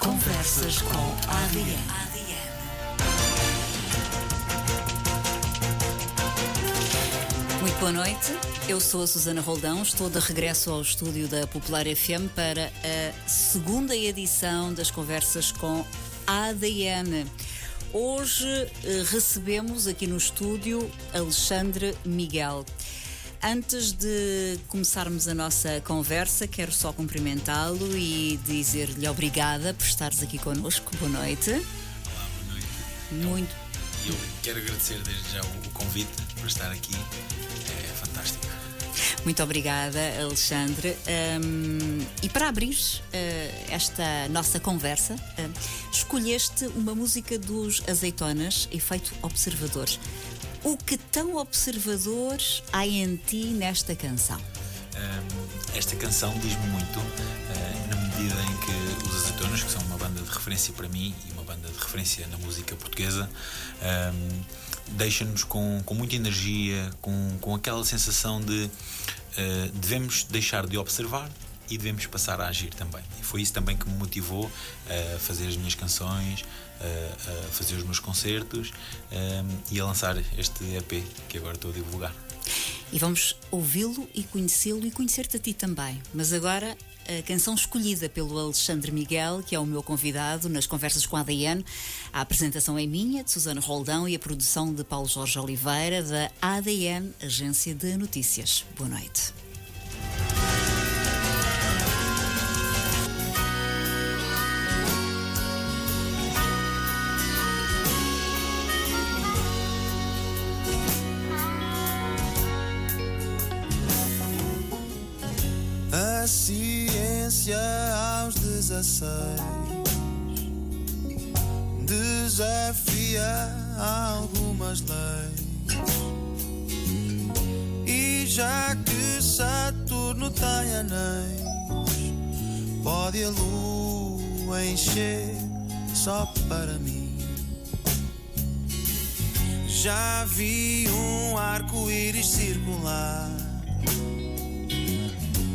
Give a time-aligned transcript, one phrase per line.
[0.00, 1.76] Conversas com a ADN.
[7.60, 8.32] Muito boa noite.
[8.68, 13.28] Eu sou a Susana Roldão, estou de regresso ao estúdio da Popular FM para a
[13.28, 15.84] segunda edição das conversas com
[16.26, 17.26] ADN.
[17.92, 18.46] Hoje
[18.84, 22.64] eh, recebemos aqui no estúdio Alexandre Miguel.
[23.42, 30.38] Antes de começarmos a nossa conversa, quero só cumprimentá-lo e dizer-lhe obrigada por estares aqui
[30.38, 30.90] connosco.
[30.96, 31.50] Boa noite.
[31.50, 31.62] Olá,
[32.42, 32.66] boa noite.
[33.12, 33.56] Muito.
[34.04, 36.94] E eu quero agradecer desde já o, o convite para estar aqui.
[36.94, 38.44] É fantástico.
[39.24, 40.96] Muito obrigada, Alexandre.
[41.40, 49.14] Um, e para abrir uh, esta nossa conversa, uh, escolheste uma música dos Azeitonas, Efeito
[49.22, 49.88] Observador.
[50.64, 52.38] O que tão observador
[52.72, 54.40] há em ti nesta canção?
[55.74, 60.20] Esta canção diz-me muito, uh, na medida em que os Azeitonas, que são uma banda
[60.20, 63.30] de referência para mim e uma banda de referência na música portuguesa,
[63.80, 64.42] um,
[64.96, 71.30] deixa-nos com, com muita energia, com, com aquela sensação de uh, devemos deixar de observar
[71.70, 73.02] e devemos passar a agir também.
[73.20, 74.50] E foi isso também que me motivou
[74.86, 76.44] a fazer as minhas canções,
[76.80, 78.72] a fazer os meus concertos
[79.10, 82.14] um, e a lançar este EP que agora estou a divulgar.
[82.92, 86.00] E vamos ouvi-lo e conhecê-lo e conhecer-te a ti também.
[86.14, 86.76] Mas agora
[87.08, 91.20] a canção escolhida pelo Alexandre Miguel, que é o meu convidado nas conversas com a
[91.20, 91.64] ADN.
[92.12, 96.30] A apresentação é minha, de Susana Roldão, e a produção de Paulo Jorge Oliveira, da
[96.40, 98.64] ADN, Agência de Notícias.
[98.76, 99.47] Boa noite.
[118.78, 119.10] 16
[121.84, 123.26] desafia
[123.76, 125.48] algumas leis.
[127.84, 131.40] E já que Saturno tem anéis,
[132.84, 135.34] pode a lua encher
[135.92, 137.18] só para mim.
[139.66, 143.28] Já vi um arco-íris circular.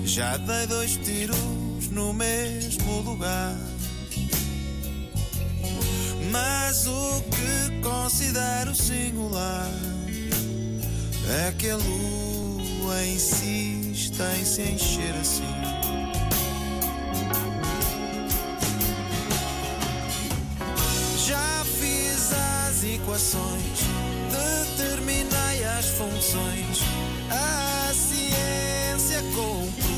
[0.04, 1.63] Já dei dois tiros
[1.94, 3.56] no mesmo lugar.
[6.32, 9.70] Mas o que considero singular
[11.48, 15.44] é que a lua insiste em se encher assim.
[21.28, 23.80] Já fiz as equações,
[24.32, 26.80] determinei as funções.
[27.30, 29.93] A ciência comprovou.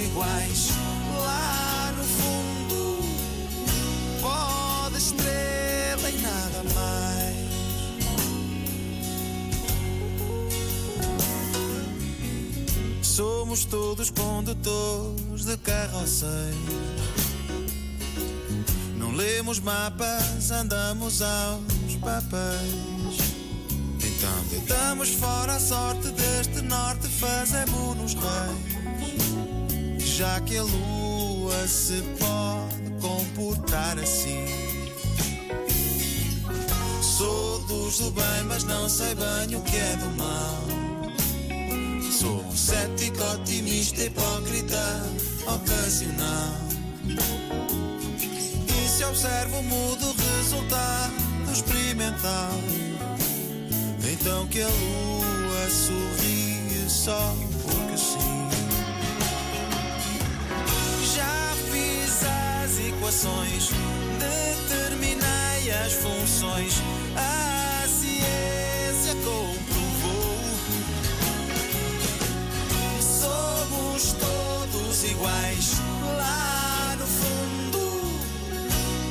[0.00, 0.68] Iguais
[1.24, 2.98] lá no fundo.
[4.20, 7.40] Pode estrela e nada mais.
[13.02, 17.00] Somos todos condutores de carroceiros.
[18.96, 23.40] Não lemos mapas, andamos aos papéis.
[24.02, 28.79] Então deitamos fora a sorte deste norte, fazemos-nos reis.
[30.20, 34.44] Já que a lua se pode comportar assim.
[37.00, 40.64] Sou dos do bem, mas não sei bem o que é do mal.
[42.12, 45.06] Sou um cético, otimista, hipócrita,
[45.46, 46.54] ocasional.
[48.68, 51.14] E se observo mudo resultado
[51.50, 52.60] experimental,
[54.12, 57.34] então que a lua sorri só
[63.10, 63.70] equações,
[64.20, 66.80] determinei as funções,
[67.16, 70.38] a ciência comprovou.
[73.00, 75.72] Somos todos iguais
[76.18, 78.20] lá no fundo.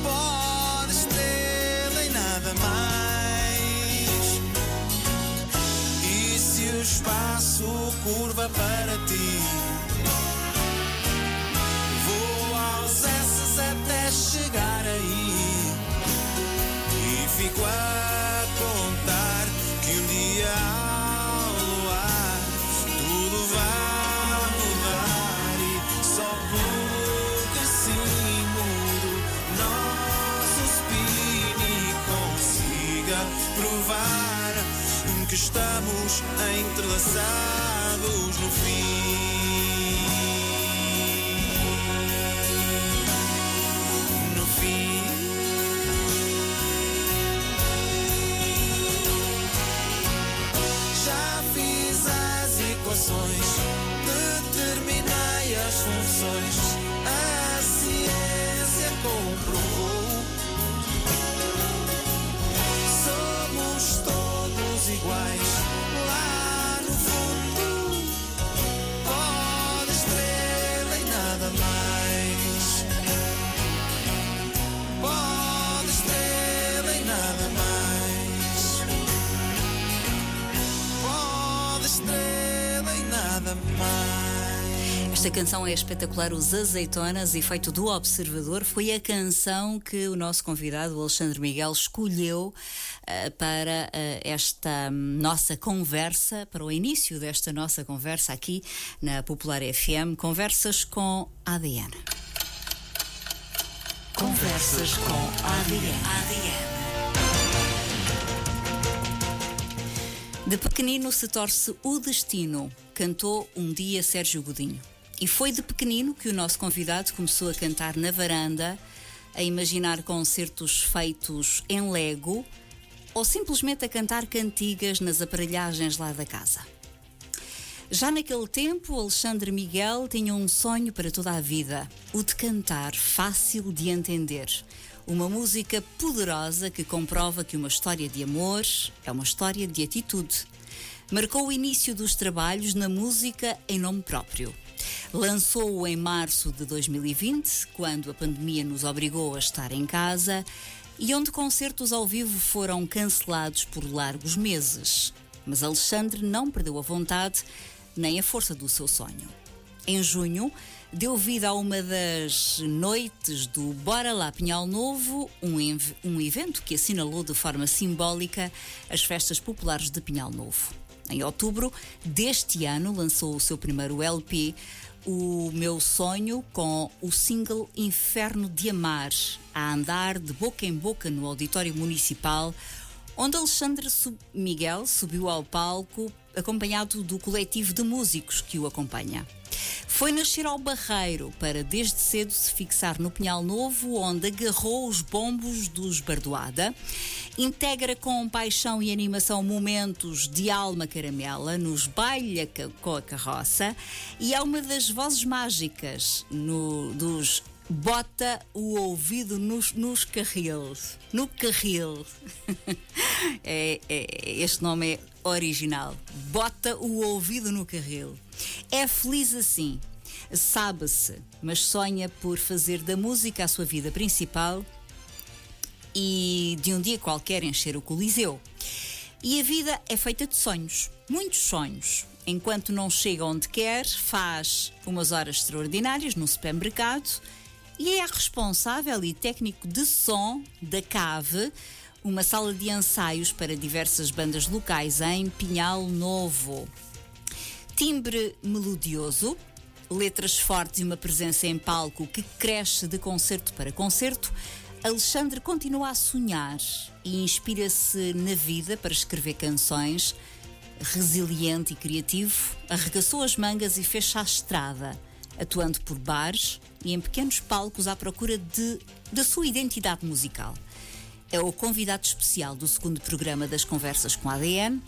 [0.02, 4.40] Pode estrela e nada mais.
[6.06, 7.66] E se o espaço
[8.06, 8.99] curva para
[14.30, 15.74] chegar aí.
[16.94, 19.48] E fico a contar
[19.82, 22.40] que um dia ao luar
[22.86, 29.12] tudo vai mudar e só porque sim mudo
[29.58, 31.74] nosso spin e
[32.06, 33.20] consiga
[33.58, 34.54] provar
[35.28, 36.24] que estamos
[36.70, 39.39] entrelaçados no fim.
[53.00, 53.69] corações.
[85.20, 88.64] Esta canção é espetacular, Os Azeitonas, efeito do Observador.
[88.64, 94.90] Foi a canção que o nosso convidado, o Alexandre Miguel, escolheu uh, para uh, esta
[94.90, 98.64] nossa conversa, para o início desta nossa conversa aqui
[99.02, 100.16] na Popular FM.
[100.18, 101.92] Conversas com ADN.
[104.16, 106.00] Conversas com ADN.
[106.16, 106.70] ADN.
[110.48, 114.80] De pequenino se torce o destino, cantou um dia Sérgio Godinho.
[115.22, 118.80] E foi de pequenino que o nosso convidado começou a cantar na varanda,
[119.36, 122.46] a imaginar concertos feitos em Lego
[123.14, 126.62] ou simplesmente a cantar cantigas nas aparelhagens lá da casa.
[127.92, 132.96] Já naquele tempo, Alexandre Miguel tinha um sonho para toda a vida: o de cantar
[132.96, 134.48] fácil de entender.
[135.08, 138.62] Uma música poderosa que comprova que uma história de amor
[139.04, 140.46] é uma história de atitude.
[141.12, 144.54] Marcou o início dos trabalhos na música em nome próprio.
[145.14, 150.46] Lançou-o em março de 2020, quando a pandemia nos obrigou a estar em casa
[151.00, 155.14] e onde concertos ao vivo foram cancelados por largos meses.
[155.46, 157.44] Mas Alexandre não perdeu a vontade
[157.96, 159.28] nem a força do seu sonho.
[159.88, 160.52] Em junho,
[160.92, 165.58] deu vida a uma das noites do Bora Lá Pinhal Novo, um,
[166.04, 168.52] um evento que assinalou de forma simbólica
[168.90, 170.74] as festas populares de Pinhal Novo.
[171.10, 171.74] Em outubro
[172.06, 174.54] deste ano, lançou o seu primeiro LP,
[175.06, 179.12] O Meu Sonho, com o single Inferno de Amar,
[179.54, 182.54] a andar de boca em boca no Auditório Municipal,
[183.18, 183.88] onde Alexandre
[184.34, 189.26] Miguel subiu ao palco acompanhado do coletivo de músicos que o acompanha.
[189.88, 195.02] Foi nascer ao Barreiro para desde cedo se fixar no Pinhal Novo, onde agarrou os
[195.02, 196.74] bombos dos Bardoada.
[197.38, 202.50] Integra com paixão e animação momentos de alma caramela nos baile
[202.82, 203.76] com a carroça
[204.20, 210.98] e é uma das vozes mágicas no, dos bota o ouvido nos, nos carris.
[211.14, 212.06] No carril.
[213.44, 215.00] é, é, este nome é
[215.30, 215.96] original.
[216.32, 218.18] Bota o ouvido no carril.
[218.72, 219.80] É feliz assim.
[220.32, 224.64] Sabe-se, mas sonha por fazer da música a sua vida principal
[225.96, 228.40] e de um dia qualquer encher o Coliseu.
[229.24, 232.06] E a vida é feita de sonhos, muitos sonhos.
[232.28, 237.10] Enquanto não chega onde quer, faz umas horas extraordinárias no supermercado
[237.80, 241.52] e é responsável e técnico de som da Cave,
[242.04, 246.68] uma sala de ensaios para diversas bandas locais em Pinhal Novo.
[247.76, 249.38] Timbre melodioso,
[249.90, 254.32] letras fortes e uma presença em palco que cresce de concerto para concerto,
[254.84, 256.58] Alexandre continua a sonhar
[257.04, 260.16] e inspira-se na vida para escrever canções.
[260.82, 264.98] Resiliente e criativo, arregaçou as mangas e fez a estrada,
[265.38, 268.80] atuando por bares e em pequenos palcos à procura de,
[269.12, 270.54] da sua identidade musical.
[271.32, 274.82] É o convidado especial do segundo programa das Conversas com a ADN,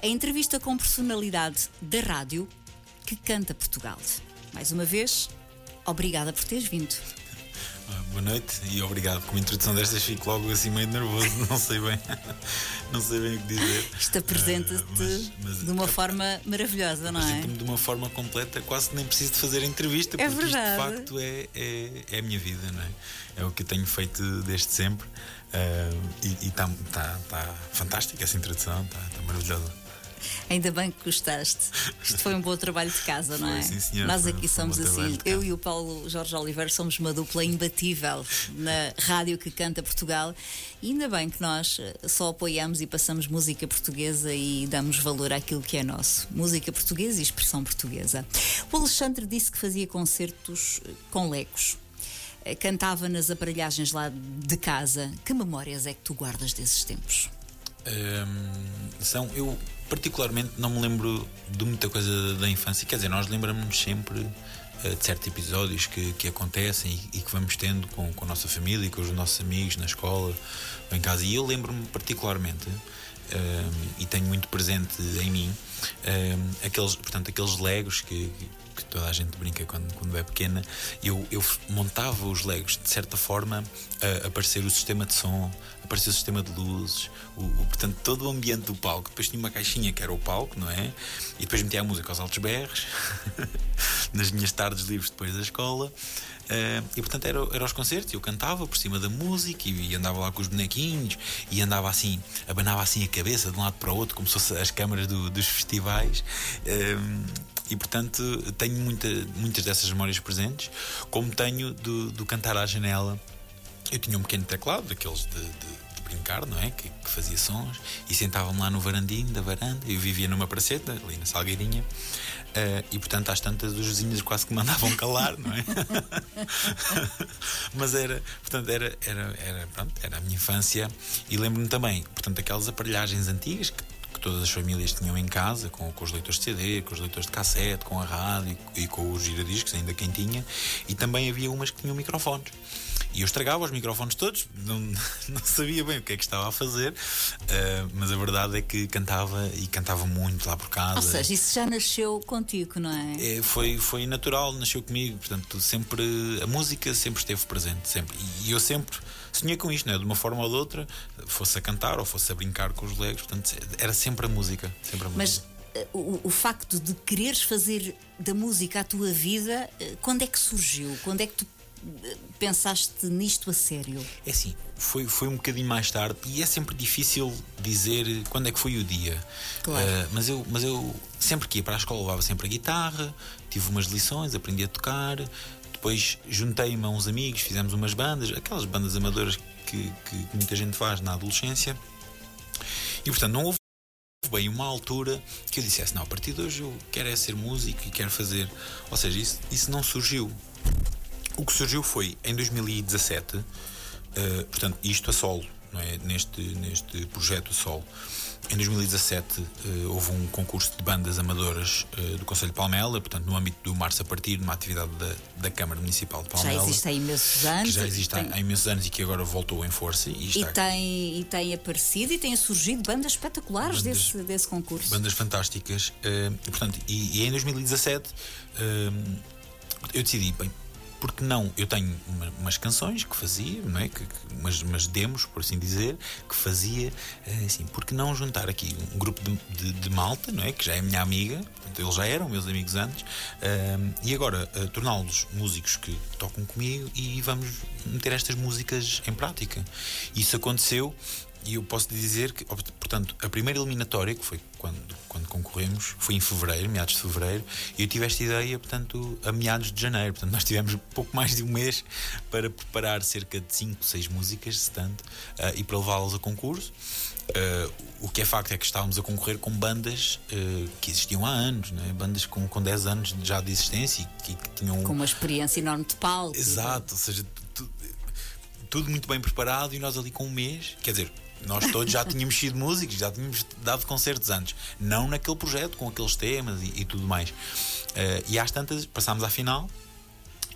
[0.00, 2.48] a entrevista com personalidade da rádio
[3.04, 3.98] que canta Portugal.
[4.52, 5.28] Mais uma vez,
[5.84, 6.94] obrigada por teres vindo.
[7.88, 9.20] Ah, boa noite e obrigado.
[9.26, 11.98] Com a introdução destas fico logo assim meio nervoso, não sei bem,
[12.92, 13.90] não sei bem o que dizer.
[13.98, 17.40] Isto apresenta-te uh, de uma forma maravilhosa, não é?
[17.40, 20.70] De uma forma completa, quase nem preciso de fazer entrevista, é porque verdade.
[20.70, 22.90] isto de facto é, é, é, a minha vida, não é?
[23.38, 25.08] É o que eu tenho feito desde sempre
[26.22, 29.80] e está tá, tá fantástica essa introdução, está tá maravilhosa.
[30.48, 31.70] Ainda bem que gostaste.
[32.02, 33.62] Isto foi um bom trabalho de casa, não é?
[33.62, 35.18] Sim, senhor, Nós aqui um somos assim.
[35.24, 38.24] Eu e o Paulo Jorge Oliveira somos uma dupla imbatível
[38.56, 40.34] na rádio que canta Portugal.
[40.82, 45.62] E ainda bem que nós só apoiamos e passamos música portuguesa e damos valor àquilo
[45.62, 46.26] que é nosso.
[46.30, 48.26] Música portuguesa e expressão portuguesa.
[48.72, 50.80] O Alexandre disse que fazia concertos
[51.10, 51.79] com legos eh,
[52.58, 55.10] cantava nas aparelhagens lá de casa.
[55.24, 57.30] Que memórias é que tu guardas desses tempos?
[57.86, 63.26] Um, são, eu particularmente não me lembro de muita coisa da infância, quer dizer, nós
[63.28, 68.12] lembramos sempre uh, de certos episódios que, que acontecem e, e, que vamos tendo com,
[68.12, 70.34] com a nossa família e com os nossos amigos na escola
[70.90, 71.24] ou em casa.
[71.24, 72.68] E eu lembro-me particularmente.
[73.32, 75.54] Um, e tenho muito presente em mim
[76.04, 78.50] um, aqueles, portanto, aqueles legos que, que
[78.84, 80.62] toda a gente brinca quando, quando é pequena,
[81.02, 83.64] eu, eu montava os legos de certa forma
[84.02, 85.50] a aparecer o sistema de som,
[85.84, 89.10] aparecer o sistema de luzes, o, o, portanto, todo o ambiente do palco.
[89.10, 90.92] Depois tinha uma caixinha que era o palco, não é?
[91.38, 92.86] E depois metia a música aos altos berros.
[94.12, 95.92] nas minhas tardes livres depois da escola.
[96.50, 99.94] Uh, e portanto era, era os concertos, eu cantava por cima da música e, e,
[99.94, 101.16] andava lá com os bonequinhos
[101.48, 104.32] e andava assim, abanava assim a cabeça de um lado para o outro, como se
[104.32, 106.24] fossem as câmaras do, dos festivais.
[106.66, 108.22] Uh, e portanto
[108.58, 110.72] tenho muita, muitas dessas memórias presentes,
[111.08, 113.18] como tenho do, do cantar à janela.
[113.92, 115.80] Eu tinha um pequeno teclado, daqueles de, de
[116.10, 116.70] brincar, não é?
[116.70, 119.80] Que, que fazia sons e sentava-me lá no varandinho da varanda.
[119.86, 121.84] Eu vivia numa praceta, ali na Salgueirinha,
[122.50, 125.64] uh, e portanto, às tantas, os vizinhos quase que mandavam calar, não é?
[127.74, 130.88] Mas era, portanto, era, era, era, pronto, era a minha infância
[131.28, 135.68] e lembro-me também, portanto, aquelas aparelhagens antigas que que todas as famílias tinham em casa,
[135.68, 138.82] com, com os leitores de CD, com os leitores de cassete, com a rádio e,
[138.82, 140.44] e com os giradiscos, ainda quem tinha,
[140.88, 142.52] e também havia umas que tinham microfones.
[143.12, 144.78] E eu estragava os microfones todos, não,
[145.28, 148.62] não sabia bem o que é que estava a fazer, uh, mas a verdade é
[148.62, 150.96] que cantava e cantava muito lá por casa.
[150.96, 153.38] Ou seja, isso já nasceu contigo, não é?
[153.38, 156.02] é foi, foi natural, nasceu comigo, portanto, sempre
[156.42, 158.16] a música sempre esteve presente, sempre.
[158.44, 158.98] E eu sempre
[159.32, 159.98] sonhei com isto, não é?
[159.98, 160.86] De uma forma ou de outra,
[161.26, 164.72] fosse a cantar ou fosse a brincar com os legos, portanto, era sempre a música.
[164.82, 165.10] Sempre a.
[165.10, 165.42] Mas
[165.74, 170.26] eh, o, o, facto de quereres fazer da música a tua vida, eh, quando é
[170.26, 170.96] que surgiu?
[171.04, 171.46] Quando é que tu
[172.38, 174.04] pensaste nisto a sério?
[174.26, 178.52] É assim, foi, foi um bocadinho mais tarde e é sempre difícil dizer quando é
[178.52, 179.18] que foi o dia.
[179.62, 179.86] Claro.
[179.86, 183.14] Uh, mas, eu, mas eu sempre que ia para a escola levava sempre a guitarra,
[183.48, 185.18] tive umas lições, aprendi a tocar.
[185.80, 190.76] Depois juntei-me a uns amigos, fizemos umas bandas, aquelas bandas amadoras que, que muita gente
[190.76, 191.74] faz na adolescência.
[193.02, 193.58] E portanto, não houve
[194.30, 197.34] bem uma altura que eu dissesse: Não, a partir de hoje eu quero é ser
[197.34, 198.46] músico e quero fazer.
[198.90, 200.30] Ou seja, isso, isso não surgiu.
[201.38, 203.44] O que surgiu foi em 2017, uh,
[204.16, 205.96] eh, portanto, isto a solo, é?
[206.04, 207.84] neste, neste projeto a solo.
[208.50, 213.00] Em 2017 uh, eh, houve um concurso de bandas amadoras uh, do Conselho de Palmela,
[213.00, 216.58] portanto, no âmbito do Março a Partir, numa atividade da, da Câmara Municipal de Palmela.
[216.58, 217.68] Já existe há imensos anos.
[217.68, 218.28] Que já existe tem...
[218.32, 220.10] há imensos anos e que agora voltou em força.
[220.10, 220.40] E, está...
[220.40, 224.90] e, tem, e tem aparecido e têm surgido bandas espetaculares bandas, desse, desse concurso.
[224.90, 225.92] Bandas fantásticas.
[226.04, 228.10] Uh, portanto, e, e, em 2017
[229.94, 230.50] eu decidi, bem,
[231.00, 231.50] porque não?
[231.56, 233.88] Eu tenho uma, umas canções que fazia, não é?
[233.88, 235.96] Que, que, umas, umas demos, por assim dizer,
[236.28, 236.92] que fazia
[237.26, 240.52] eh, assim, porque não juntar aqui um grupo de, de, de malta, não é?
[240.52, 241.40] Que já é minha amiga,
[241.78, 246.90] eles já eram meus amigos antes, uh, e agora uh, torná-los músicos que tocam comigo
[246.94, 247.48] e vamos
[247.86, 249.64] meter estas músicas em prática.
[250.14, 250.94] Isso aconteceu
[251.44, 256.14] e eu posso dizer que, portanto, a primeira eliminatória, que foi quando, quando concorremos, foi
[256.14, 257.44] em fevereiro, meados de fevereiro,
[257.78, 260.12] e eu tive esta ideia, portanto, a meados de janeiro.
[260.12, 261.84] Portanto, nós tivemos pouco mais de um mês
[262.30, 266.72] para preparar cerca de 5, 6 músicas, se tanto, uh, e para levá-las a concurso.
[267.30, 271.24] Uh, o que é facto é que estávamos a concorrer com bandas uh, que existiam
[271.24, 271.92] há anos, né?
[271.92, 274.82] bandas com, com 10 anos já de existência e que, que tinham.
[274.82, 276.36] Com uma experiência enorme de palco.
[276.36, 277.70] Exato, ou seja, tudo,
[278.68, 281.12] tudo muito bem preparado e nós ali com um mês, quer dizer,
[281.46, 285.88] nós todos já tínhamos sido músicos, já tínhamos dado concertos antes, não naquele projeto, com
[285.88, 287.30] aqueles temas e, e tudo mais.
[287.30, 289.68] Uh, e às tantas passámos à final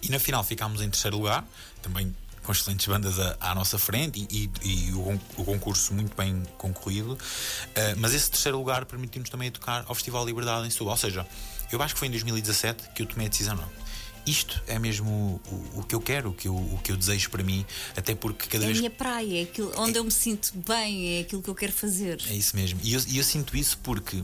[0.03, 1.45] e na final ficámos em terceiro lugar,
[1.83, 6.15] também com excelentes bandas à, à nossa frente e, e, e o, o, concurso muito
[6.15, 7.15] bem concorrido.
[7.15, 7.19] Uh,
[7.97, 10.93] mas esse terceiro lugar permitiu-nos também tocar ao Festival Liberdade em Setúbal.
[10.93, 11.27] Ou seja,
[11.73, 13.84] eu acho que foi em 2017 que eu tomei a decisão, não
[14.27, 17.31] isto é mesmo o, o, que eu quero, o que eu, o que eu desejo
[17.31, 17.65] para mim,
[17.97, 18.79] até porque cada é vez.
[18.79, 19.99] É a minha praia, é aquilo, onde é...
[19.99, 22.23] eu me sinto bem, é aquilo que eu quero fazer.
[22.29, 22.81] É isso mesmo.
[22.83, 24.23] E eu, eu sinto isso porque.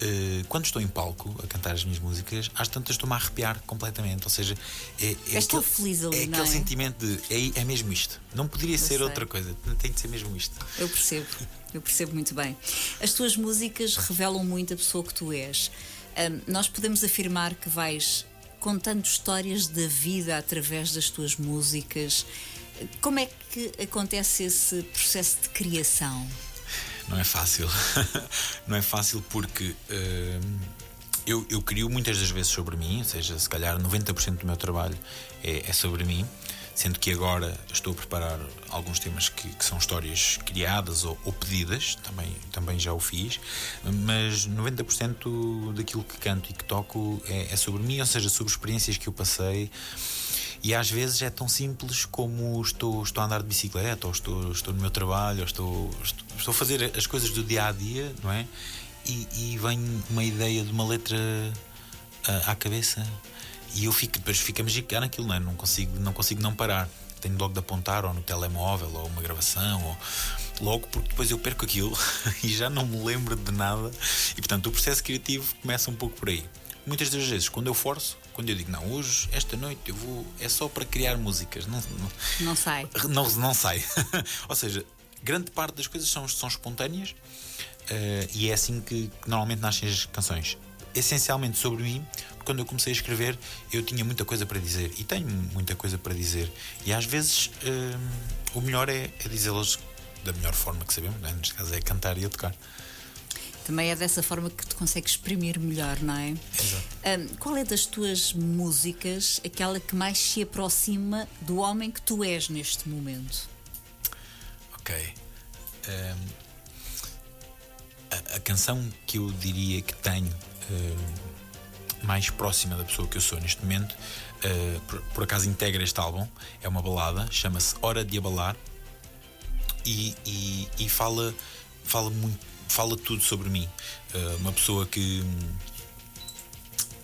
[0.00, 3.60] Uh, quando estou em palco a cantar as minhas músicas, às tantas estou-me a arrepiar
[3.66, 4.22] completamente.
[4.22, 4.54] Ou seja,
[5.00, 6.46] é, é aquele, feliz ali, é aquele é?
[6.46, 8.20] sentimento de é, é mesmo isto.
[8.32, 9.02] Não poderia eu ser sei.
[9.02, 10.54] outra coisa, tem de ser mesmo isto.
[10.78, 11.26] Eu percebo,
[11.74, 12.56] eu percebo muito bem.
[13.02, 15.68] As tuas músicas revelam muito a pessoa que tu és.
[16.16, 18.24] Um, nós podemos afirmar que vais
[18.60, 22.26] contando histórias da vida através das tuas músicas.
[23.00, 26.26] Como é que acontece esse processo de criação?
[27.08, 27.68] Não é fácil.
[28.66, 30.58] Não é fácil porque uh,
[31.26, 34.56] eu, eu crio muitas das vezes sobre mim, ou seja, se calhar 90% do meu
[34.56, 34.98] trabalho
[35.42, 36.26] é, é sobre mim
[36.78, 41.32] sendo que agora estou a preparar alguns temas que, que são histórias criadas ou, ou,
[41.32, 43.40] pedidas, também, também já o fiz,
[43.82, 48.52] mas 90% daquilo que canto e que toco é, é sobre mim, ou seja, sobre
[48.52, 49.68] experiências que eu passei.
[50.62, 54.52] E às vezes é tão simples como estou, estou a andar de bicicleta, ou estou,
[54.52, 57.72] estou no meu trabalho, ou estou, estou, estou a fazer as coisas do dia a
[57.72, 58.46] dia, não é?
[59.04, 61.18] E, e vem uma ideia de uma letra
[62.24, 63.04] à, à cabeça
[63.78, 65.40] e eu fico, depois fico a magicar naquilo, não, é?
[65.40, 66.88] não, consigo, não consigo não parar.
[67.20, 69.96] Tenho logo de apontar ou no telemóvel ou uma gravação ou
[70.60, 71.96] logo porque depois eu perco aquilo
[72.44, 73.90] e já não me lembro de nada.
[74.32, 76.44] E portanto o processo criativo começa um pouco por aí.
[76.86, 80.24] Muitas das vezes, quando eu forço, Quando eu digo, não, hoje, esta noite eu vou.
[80.40, 81.66] É só para criar músicas.
[81.66, 82.88] Não, não, Não sai.
[83.10, 83.84] não, não sai.
[84.48, 84.84] Ou seja,
[85.22, 87.14] grande parte das coisas são, são espontâneas
[87.90, 90.56] eh, e é assim que, que normalmente nascem as canções.
[90.98, 93.38] Essencialmente sobre mim, porque quando eu comecei a escrever
[93.72, 96.50] eu tinha muita coisa para dizer e tenho muita coisa para dizer.
[96.84, 97.96] E às vezes eh,
[98.54, 99.78] o melhor é, é dizê-las
[100.24, 101.32] da melhor forma que sabemos, né?
[101.36, 102.54] neste caso é cantar e a tocar.
[103.64, 106.30] Também é dessa forma que te consegues exprimir melhor, não é?
[106.30, 106.82] Exato.
[107.04, 112.24] Ahm, qual é das tuas músicas aquela que mais se aproxima do homem que tu
[112.24, 113.46] és neste momento?
[114.78, 115.14] Ok.
[115.86, 116.16] Ehm,
[118.10, 120.34] a, a canção que eu diria que tenho
[122.02, 123.94] mais próxima da pessoa que eu sou neste momento,
[124.42, 126.26] eh, por, por acaso integra este álbum,
[126.62, 128.56] é uma balada, chama-se Hora de Abalar
[129.84, 131.34] e, e, e fala,
[131.84, 133.68] fala, muito, fala tudo sobre mim.
[134.14, 135.24] Eh, uma pessoa que,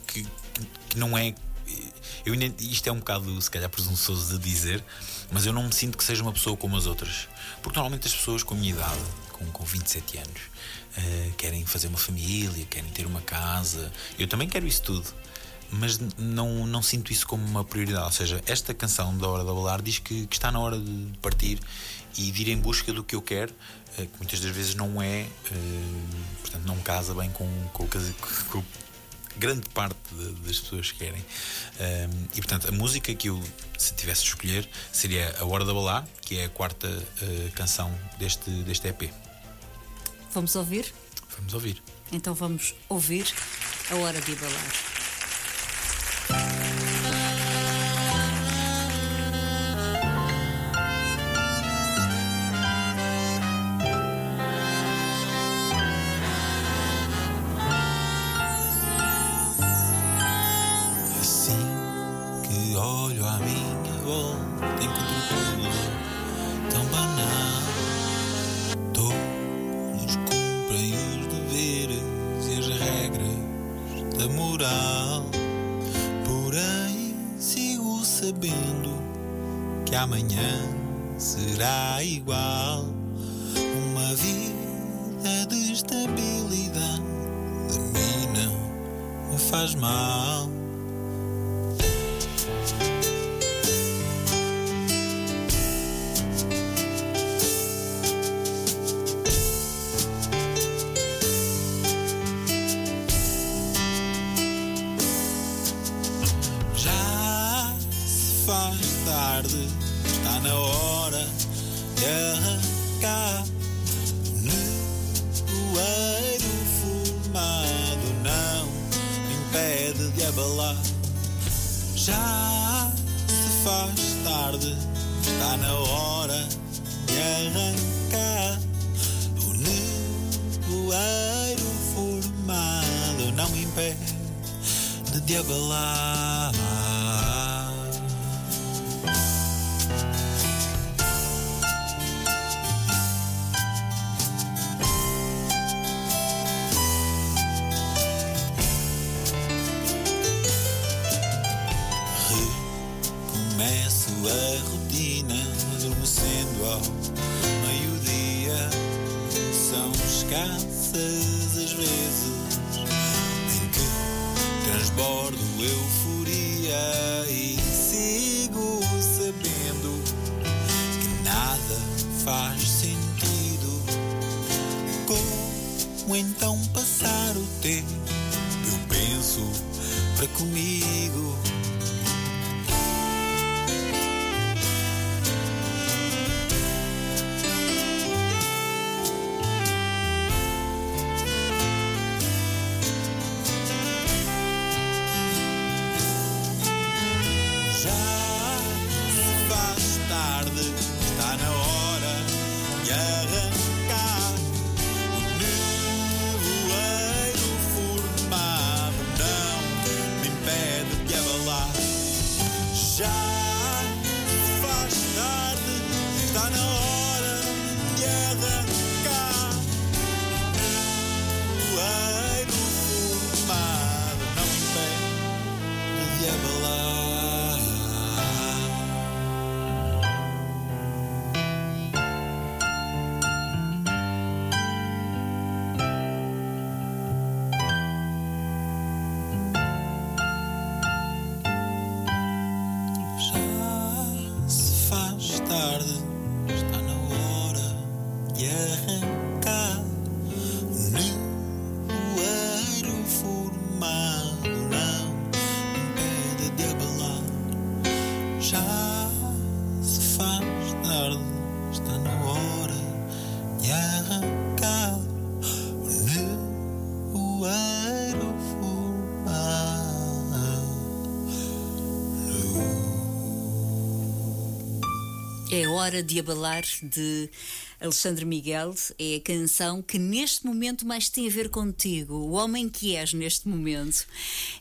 [0.06, 0.26] que,
[0.88, 1.34] que não é.
[2.24, 4.82] Eu isto é um bocado, se calhar, presunçoso de dizer,
[5.30, 7.28] mas eu não me sinto que seja uma pessoa como as outras.
[7.62, 9.02] Porque normalmente as pessoas com a minha idade,
[9.32, 10.40] com, com 27 anos,
[10.96, 13.92] eh, querem fazer uma família, querem ter uma casa.
[14.18, 15.06] Eu também quero isso tudo.
[15.70, 18.04] Mas não, não sinto isso como uma prioridade.
[18.04, 21.18] Ou seja, esta canção da Hora da Balar diz que, que está na hora de
[21.20, 21.58] partir
[22.16, 23.52] e de ir em busca do que eu quero,
[23.98, 25.28] eh, que muitas das vezes não é, eh,
[26.42, 28.64] portanto, não casa bem com, com, com o
[29.36, 31.20] grande parte de- das pessoas querem.
[31.20, 33.42] Um, e portanto, a música que eu,
[33.76, 37.92] se tivesse de escolher, seria A Hora da Balar, que é a quarta uh, canção
[38.16, 39.10] deste, deste EP.
[40.34, 40.92] Vamos ouvir?
[41.36, 41.80] Vamos ouvir.
[42.10, 43.24] Então vamos ouvir
[43.90, 44.72] a hora de abalar.
[89.64, 90.50] Faz mal.
[106.76, 109.68] Já se faz tarde,
[110.04, 111.26] está na hora
[111.96, 113.44] de arrancar.
[122.04, 122.92] Já
[123.26, 124.76] se faz tarde,
[125.22, 126.46] está na hora
[127.06, 128.60] de arrancar.
[129.42, 129.54] O
[130.74, 131.64] nevoeiro
[131.94, 134.14] formado não impede
[135.24, 136.52] de abalar.
[160.34, 162.34] Escassas as vezes
[163.54, 170.02] em que transbordo euforia e sigo sabendo
[171.00, 171.80] que nada
[172.24, 173.80] faz sentido.
[175.06, 177.92] Como então passar o tempo?
[178.66, 179.40] Eu penso
[180.16, 181.43] para comigo.
[275.84, 277.30] Hora de abalar de
[277.84, 278.74] Alexandre Miguel.
[278.98, 283.12] É a canção que neste momento mais tem a ver contigo, o homem que és
[283.12, 284.06] neste momento.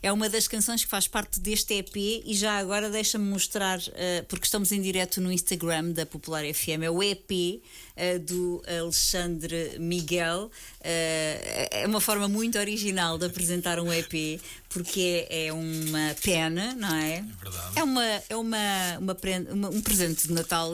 [0.02, 4.22] É uma das canções que faz parte deste EP e já agora deixa-me mostrar, eh,
[4.28, 7.62] porque estamos em direto no Instagram da Popular FM, é o EP
[7.96, 10.50] eh, do Alexandre Miguel.
[10.82, 16.74] Eh, é uma forma muito original de apresentar um EP, porque é, é uma pena,
[16.74, 17.16] não é?
[17.18, 17.72] É verdade.
[17.78, 19.16] É, uma, é uma, uma
[19.52, 20.72] uma- um presente de Natal,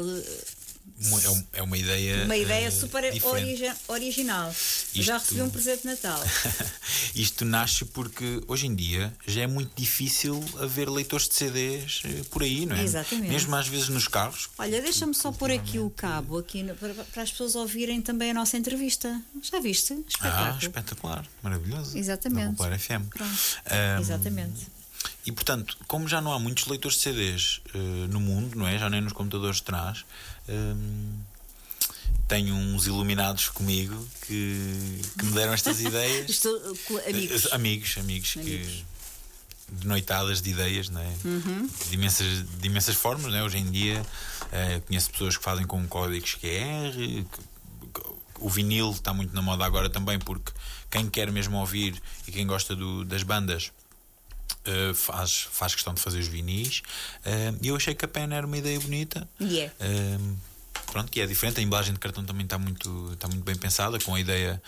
[1.03, 2.25] Uma- é um- É uma ideia.
[2.25, 4.55] uma ideia eh, super origi- original.
[4.95, 6.23] Já Isto- recebi um presente de Natal.
[7.15, 12.23] Isto nasce porque hoje em dia já é muito difícil haver leitores de CDs eh,
[12.31, 12.83] por aí, não é?
[12.83, 13.31] Exatamente.
[13.31, 14.51] Mesmo às vezes nos carros.
[14.59, 18.35] Olha, deixa-me só pôr aqui o cabo aqui para, para as pessoas ouvirem também a
[18.35, 19.21] nossa entrevista.
[19.43, 19.93] Já viste?
[19.95, 20.59] Ah, Espetáculo.
[20.59, 21.97] espetacular, maravilhoso.
[21.97, 22.45] Exatamente.
[22.45, 23.09] Na Popular FM.
[23.09, 23.39] Pronto.
[23.67, 24.67] Ahm, Exatamente.
[25.27, 28.79] E portanto, como já não há muitos leitores de CDs eh, no mundo, não é?
[28.79, 30.05] Já nem nos computadores de trás,
[30.49, 31.13] hum,
[32.29, 36.29] tenho uns iluminados comigo que, que me deram estas ideias.
[36.31, 37.47] Estou uh, amigos.
[37.47, 38.69] Eh, Amigos, amigos, Amigos.
[38.71, 38.85] que
[39.73, 41.13] de noitadas de ideias, não é?
[41.89, 42.27] de, imensas,
[42.59, 43.43] de imensas formas, não é?
[43.45, 44.05] Hoje em dia
[44.51, 47.27] eh, conheço pessoas que fazem com códigos QR, que-
[48.41, 50.51] o vinil está muito na moda agora também, porque
[50.91, 53.71] quem quer mesmo ouvir e quem gosta do- das bandas.
[54.65, 56.83] Eh, faz, faz questão de fazer os vinis
[57.63, 59.73] e eu achei que a pena era uma ideia bonita E é.
[59.81, 60.37] Ahm,
[60.91, 61.61] pronto, que é diferente.
[61.61, 64.61] A embalagem de cartão também está muito, está muito bem pensada, com a ideia,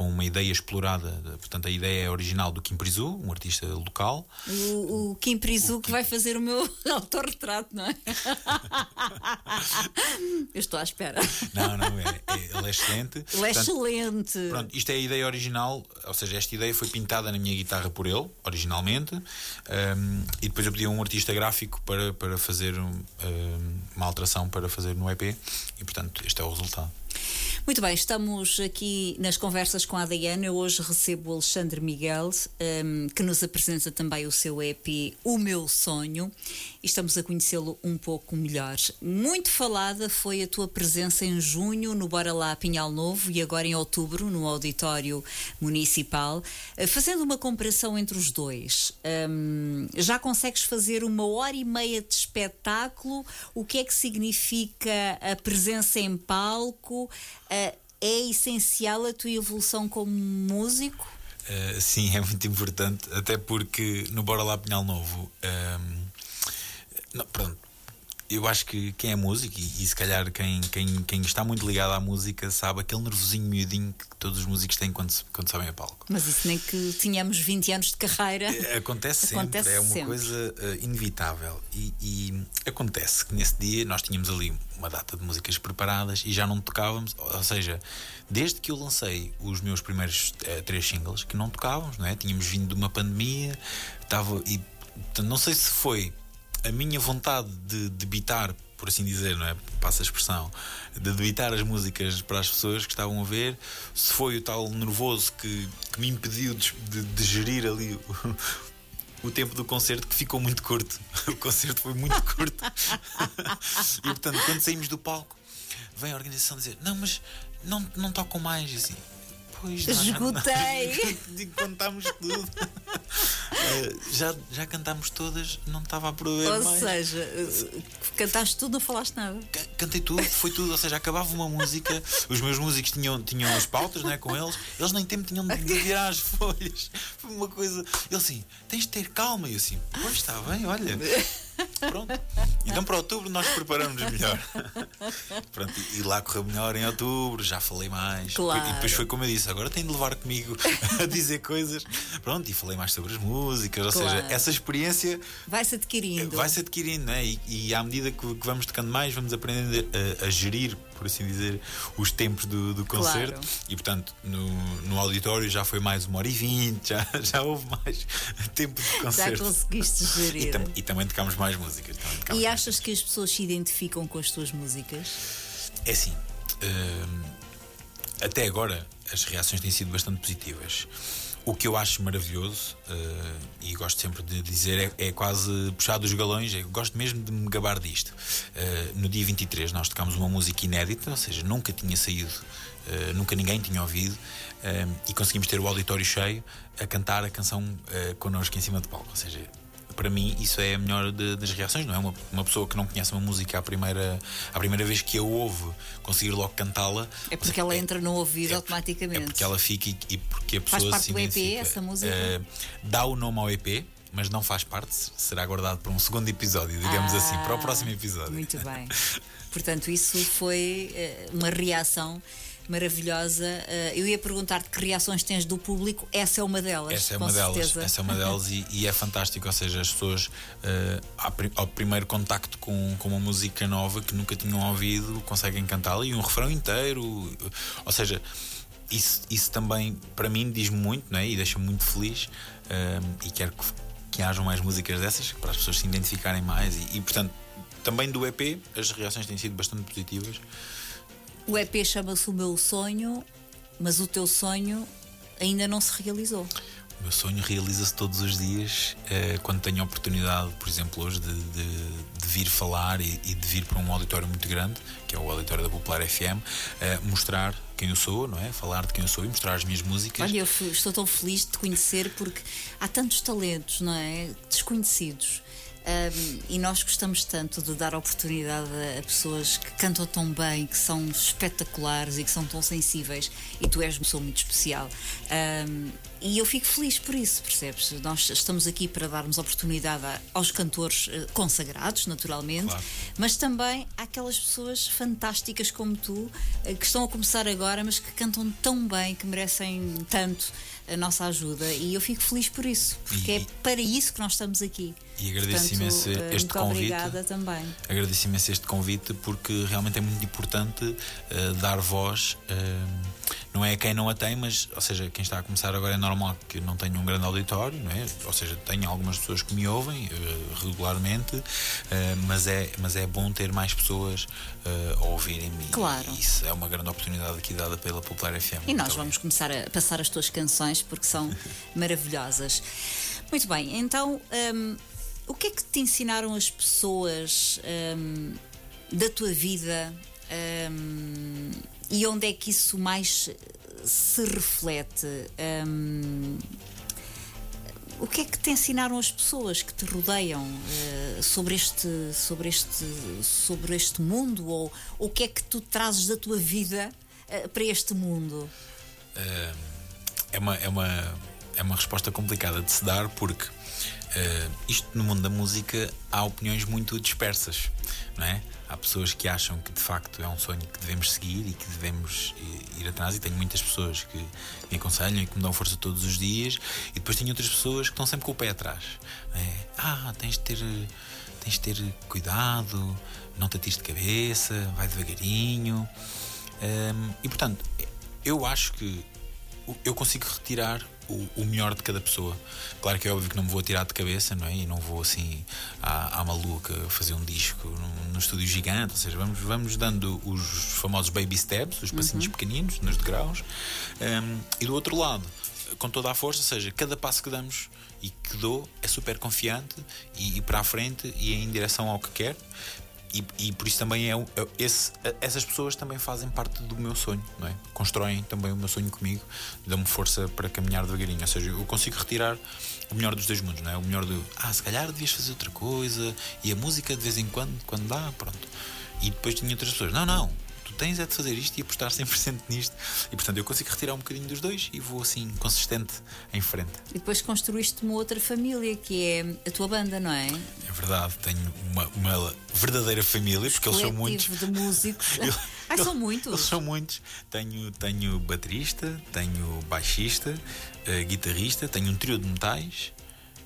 [0.00, 1.10] com uma ideia explorada.
[1.38, 4.26] Portanto, a ideia é original do Kim Prizu, um artista local.
[4.48, 7.94] O, o Kim Prizu que vai fazer o meu autorretrato, não é?
[10.54, 11.20] Eu estou à espera.
[11.52, 13.18] Não, não, é, é- ele é excelente.
[13.18, 14.38] Ele é Portanto, excelente.
[14.48, 17.90] Pronto, isto é a ideia original, ou seja, esta ideia foi pintada na minha guitarra
[17.90, 22.78] por ele, originalmente, ahm, e depois eu pedi a um artista gráfico para, para fazer
[22.78, 22.88] um,
[23.22, 25.36] ahm, uma alteração para fazer no EP,
[25.78, 26.90] e portanto, este é o resultado.
[27.66, 30.46] Muito bem, estamos aqui nas conversas com a Diana.
[30.46, 32.30] Eu hoje recebo o Alexandre Miguel,
[32.84, 36.32] hum, que nos apresenta também o seu EP O Meu Sonho,
[36.82, 38.76] e estamos a conhecê-lo um pouco melhor.
[39.00, 43.66] Muito falada foi a tua presença em junho no Bora Lá Pinhal Novo e agora
[43.66, 45.22] em outubro no Auditório
[45.60, 46.42] Municipal.
[46.76, 48.92] Eh, Fazendo uma comparação entre os dois,
[49.28, 53.24] hum, já consegues fazer uma hora e meia de espetáculo?
[53.54, 57.10] O que é que significa a presença em palco?
[57.48, 61.06] Eh, é essencial a tua evolução como músico?
[61.50, 65.99] Uh, sim, é muito importante, até porque no Bora Lá Pinhal Novo, um,
[67.14, 67.58] não, pronto,
[68.30, 71.66] eu acho que quem é músico e, e se calhar quem, quem, quem está muito
[71.66, 75.68] ligado à música sabe aquele nervosinho miudinho que todos os músicos têm quando, quando sobem
[75.68, 76.06] a palco.
[76.08, 78.44] Mas isso nem que tínhamos 20 anos de carreira.
[78.44, 80.06] É, Acontece sempre, Acontece é uma sempre.
[80.06, 81.60] coisa uh, inevitável.
[81.72, 86.32] E, e acontece que nesse dia nós tínhamos ali uma data de músicas preparadas e
[86.32, 87.80] já não tocávamos, ou seja,
[88.30, 92.14] desde que eu lancei os meus primeiros eh, três singles, que não tocávamos, não é?
[92.14, 93.58] Tínhamos vindo de uma pandemia,
[94.00, 94.40] estava.
[94.46, 94.60] E,
[95.22, 96.12] não sei se foi
[96.64, 99.56] a minha vontade de debitar, por assim dizer, não é?
[99.80, 100.50] Passa a expressão,
[100.94, 103.56] de debitar as músicas para as pessoas que estavam a ver,
[103.94, 108.36] se foi o tal nervoso que, que me impediu de, de- de gerir ali o,
[109.28, 110.98] o tempo do concerto que ficou muito curto.
[111.28, 112.64] O concerto foi muito curto.
[113.98, 115.36] e portanto, quando saímos do palco,
[115.96, 117.20] vem a organização dizer: Não, mas
[117.64, 118.70] não, não tocam mais.
[118.72, 118.96] E assim,
[119.60, 121.18] pois nós- Esgotei.
[121.28, 122.50] Digo, cantámos tudo.
[123.62, 126.80] Eh, já, já cantámos todas, não estava a prover Ou mais.
[126.80, 127.82] seja, eh,
[128.16, 129.38] cantaste tudo, não falaste nada.
[129.80, 133.50] Ca- Cantei tudo, foi tudo, ou seja, acabava uma música, os meus músicos tinham, tinham
[133.56, 136.90] as pautas não é, com eles, eles nem tempo tinham de virar as folhas.
[137.18, 137.80] Foi uma coisa.
[138.10, 139.48] Ele assim, tens de ter calma.
[139.48, 140.98] E eu assim, pois está bem, olha.
[141.78, 142.18] Pronto.
[142.64, 144.38] Então para outubro nós preparamos melhor.
[145.52, 148.32] Pronto, e lá correu melhor em outubro, já falei mais.
[148.34, 148.66] Claro.
[148.68, 150.56] E depois foi como eu disse, agora tenho de levar comigo
[151.00, 151.84] a dizer coisas.
[152.22, 154.08] Pronto, e falei mais sobre as músicas, ou Claro.
[154.22, 156.34] seja, essa experiência Vai-se adquirindo.
[156.36, 157.24] vai-se adquirindo, não é?
[157.24, 161.06] E, e à medida que, que vamos tocando mais, vamos aprendendo a, a gerir, por
[161.06, 161.60] assim dizer,
[161.96, 163.32] os tempos do, do concerto.
[163.40, 163.48] Claro.
[163.68, 164.48] E portanto, no,
[164.88, 168.06] no auditório já foi mais uma hora e vinte, já, já houve mais
[168.54, 169.44] tempo de Já concerto.
[169.44, 170.50] conseguiste E, gerir.
[170.52, 171.96] tam- e também tocámos mais músicas.
[171.96, 172.60] tocámos E mais.
[172.60, 175.08] achas que as pessoas se identificam com as tuas músicas?
[175.86, 176.12] É assim,
[176.62, 177.22] hum,
[178.20, 180.86] até agora as reações têm sido bastante positivas.
[181.44, 185.98] O que eu acho maravilhoso, eh, e gosto sempre de dizer, é, é quase puxar
[185.98, 188.14] dos galões, é, gosto mesmo de me gabar disto.
[188.54, 192.30] Eh, no dia 23 nós tocámos uma música inédita, ou seja, nunca tinha saído,
[192.86, 194.16] eh, nunca ninguém tinha ouvido,
[195.08, 196.44] e conseguimos ter o auditório cheio
[196.78, 199.08] a cantar a canção eh, connosco em cima de palco.
[199.08, 199.40] Ou seja,
[200.00, 201.98] para mim isso é a melhor de- das reações, não é?
[201.98, 204.18] Uma, uma pessoa que não conhece uma música à primeira,
[204.54, 205.70] à primeira vez que a ouve,
[206.02, 207.06] conseguir logo cantá-la.
[207.30, 209.20] É porque ela entra no ouvido é- automaticamente.
[209.20, 211.82] É porque ela fica e, e porque a pessoa Faz parte se do EP, essa
[211.82, 212.10] música?
[212.10, 212.40] Eh,
[212.82, 216.80] dá o nome ao EP, mas não faz parte, será guardado para um segundo episódio,
[216.80, 218.32] digamos Ah, assim, para o próximo episódio.
[218.32, 218.88] Muito bem.
[219.52, 222.22] Portanto, isso foi eh, uma reação
[222.70, 223.44] maravilhosa.
[223.44, 226.92] Eh, eu ia perguntar-te que reações tens do público, essa é uma delas.
[226.94, 227.82] Essa é com uma delas, certeza.
[227.84, 230.30] essa é uma delas e, e é fantástico, ou seja, as pessoas
[230.62, 235.20] eh, ao, pri- ao primeiro contacto com, com uma música nova que nunca tinham ouvido
[235.26, 237.02] conseguem cantá-la e um refrão inteiro,
[237.84, 238.22] ou seja,
[238.90, 242.28] isso, isso também para mim diz muito né, e deixa-me muito feliz
[242.68, 243.64] eh, e quero que,
[244.12, 247.32] que hajam mais músicas dessas para as pessoas se identificarem mais e, e, portanto
[247.82, 250.40] também do EP as reações têm sido bastante positivas.
[251.50, 253.24] O EP chama-se O Meu Sonho,
[253.78, 254.86] mas o teu sonho
[255.40, 256.46] ainda não se realizou.
[257.00, 261.18] O meu sonho realiza-se todos os dias eh, quando tenho a oportunidade, por exemplo, hoje
[261.18, 264.74] de, de- de vir falar e, e de vir para um auditório muito grande,
[265.08, 266.38] que é o auditório da Popular FM,
[266.80, 268.52] eh, mostrar quem eu sou, não é?
[268.52, 270.30] Falar de quem eu sou e mostrar as minhas músicas.
[270.30, 272.42] Olha, eu estou tão feliz de te conhecer porque
[272.78, 274.28] há tantos talentos, não é?
[274.50, 275.42] Desconhecidos.
[275.86, 280.66] Ahm, e nós gostamos tanto de dar oportunidade a, a pessoas que cantam tão bem,
[280.66, 283.30] que são espetaculares e que são tão sensíveis.
[283.60, 284.88] E tu és uma pessoa muito especial.
[285.30, 285.88] Ahm,
[286.20, 287.92] e eu fico feliz por isso, percebes?
[288.02, 292.84] Nós estamos aqui para darmos oportunidade aos cantores eh, consagrados, naturalmente, Claro.
[293.16, 296.30] mas também àquelas pessoas fantásticas como tu,
[296.66, 300.52] eh, que estão a começar agora, mas que cantam tão bem, que merecem tanto
[300.86, 301.72] a nossa ajuda.
[301.72, 304.94] E eu fico feliz por isso, porque E- é para isso que nós estamos aqui.
[305.20, 306.92] E agradeço Portanto, imenso eh, este convite.
[306.92, 307.64] obrigada também.
[307.88, 310.96] Agradeço imenso este convite porque realmente é muito importante
[311.30, 312.36] eh, dar voz.
[312.48, 312.54] eh,
[313.52, 315.94] não é a quem não a tem, mas, ou seja, quem está a começar agora
[315.94, 318.06] é normal que não tenha um grande auditório, não é?
[318.24, 321.42] Ou seja, tenho algumas pessoas que me ouvem eh, regularmente,
[321.90, 324.26] eh, mas, é, mas é bom ter mais pessoas
[324.64, 325.64] eh, a ouvirem-me.
[325.72, 326.08] Claro.
[326.12, 328.68] E Isso é uma grande oportunidade aqui dada pela Popular FM.
[328.68, 331.28] E nós Muito vamos começar a passar as tuas canções porque são
[331.74, 332.62] maravilhosas.
[333.32, 334.20] Muito bem, então
[334.54, 334.76] hum,
[335.30, 337.60] o que é que te ensinaram as pessoas
[337.96, 338.34] hum,
[338.92, 339.94] da tua vida
[340.68, 341.52] hum,
[341.88, 343.30] e onde é que isso mais
[343.84, 345.06] se reflete?
[345.68, 346.36] Hum,
[348.00, 352.48] o que é que te ensinaram as pessoas que te rodeiam eh, sobre, este, sobre,
[352.48, 352.84] este,
[353.22, 354.48] sobre este mundo?
[354.48, 356.90] Ou o que é que tu trazes da tua vida
[357.28, 358.50] eh, para este mundo?
[360.32, 361.14] é uma, é uma,
[361.56, 363.44] é uma resposta complicada de se dar porque
[364.14, 367.70] eh, isto no mundo da música há opiniões muito dispersas,
[368.16, 368.42] não é?
[368.68, 371.66] Há pessoas que acham que de facto é um sonho que devemos seguir e que
[371.66, 374.18] devemos i- ir atrás, e tenho muitas pessoas que
[374.70, 376.56] me aconselham e que me dão força todos os dias,
[376.90, 378.82] e depois tenho outras pessoas que estão sempre com o pé atrás.
[379.34, 379.66] é?
[379.78, 380.58] Ah, tens de ter.
[381.42, 382.94] Tens de ter cuidado,
[383.38, 385.88] não te atires de cabeça, vai devagarinho.
[386.62, 387.64] Hum, e portanto,
[388.22, 389.02] eu acho que
[389.82, 392.36] eu consigo retirar o, o melhor de cada pessoa.
[392.80, 394.54] Claro que é óbvio que não me vou tirar de cabeça, não é?
[394.54, 395.44] E não vou assim
[395.82, 398.92] à, à maluca fazer um disco num, num estúdio gigante.
[398.92, 400.42] Ou seja, vamos, vamos dando os
[400.74, 403.42] famosos baby steps, os passinhos pequeninos, nos degraus.
[404.00, 405.24] Hum, e do outro lado,
[405.78, 407.68] com toda a força, ou seja, cada passo que damos
[408.02, 409.76] e que dou é super confiante
[410.16, 412.36] e, e para a frente e em direção ao que quero.
[413.12, 416.94] E, e por isso também é, é- esse- essas pessoas também fazem parte do meu
[416.94, 417.54] sonho, não é?
[417.74, 419.20] Constroem também o meu sonho comigo,
[419.66, 421.20] dão-me força para caminhar devagarinho.
[421.20, 422.36] Ou seja, eu consigo retirar
[422.90, 423.76] o melhor dos dois mundos, não é?
[423.76, 427.18] O melhor do ah, se calhar devias fazer outra coisa e a música de vez
[427.18, 428.38] em quando, quando dá, pronto.
[429.02, 430.30] E depois tinha outras pessoas, não, não,
[430.70, 432.74] tu tens é de fazer isto e apostar 100% nisto.
[433.12, 435.94] E portanto eu consigo retirar um bocadinho dos dois e vou assim consistente
[436.32, 436.72] em frente.
[436.90, 440.26] E depois construíste uma outra família que é a tua banda, não é?
[440.26, 444.26] É verdade, tenho uma, uma verdadeira família, porque eles são muitos.
[444.26, 445.18] Coletivo de músicos.
[445.68, 446.40] ah, são Eles muitos.
[446.40, 447.02] são muitos.
[447.30, 450.34] Tenho, tenho baterista, tenho baixista,
[450.86, 452.92] eh, guitarrista, tenho um trio de metais,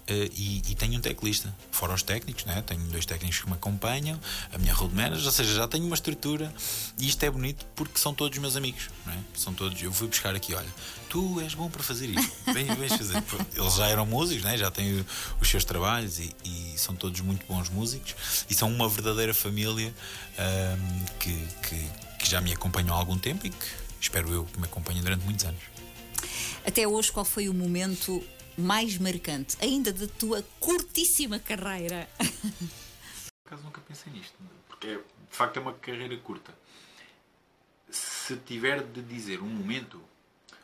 [0.07, 2.63] e, e, tenho um teclista, fora os técnicos, né?
[2.67, 4.21] tenho dois técnicos que me acompanham,
[4.53, 6.53] a minha road manager, ou seja, já tenho uma estrutura
[6.99, 9.19] e isto é bonito porque são todos meus amigos, é?
[9.35, 9.83] são todos.
[9.83, 10.69] Eu fui buscar aqui, olha,
[11.09, 13.23] tu és bom para fazer isto, vem, vens fazer.
[13.57, 14.59] Eles já eram músicos, né?
[14.59, 15.05] já têm
[15.41, 18.15] os seus trabalhos e, e, são todos muito bons músicos
[18.51, 19.95] e são uma verdadeira família
[20.39, 23.67] um, que, que, que já me acompanham há algum tempo e que
[23.99, 25.61] espero eu que me acompanhem durante muitos anos.
[26.67, 28.23] Até hoje, qual foi o momento
[28.57, 32.09] mais marcante, ainda da tua curtíssima carreira?
[32.19, 34.37] Por acaso nunca pensei nisto,
[34.69, 36.57] porque de facto é uma carreira curta.
[37.91, 40.01] Se tiver de dizer um momento,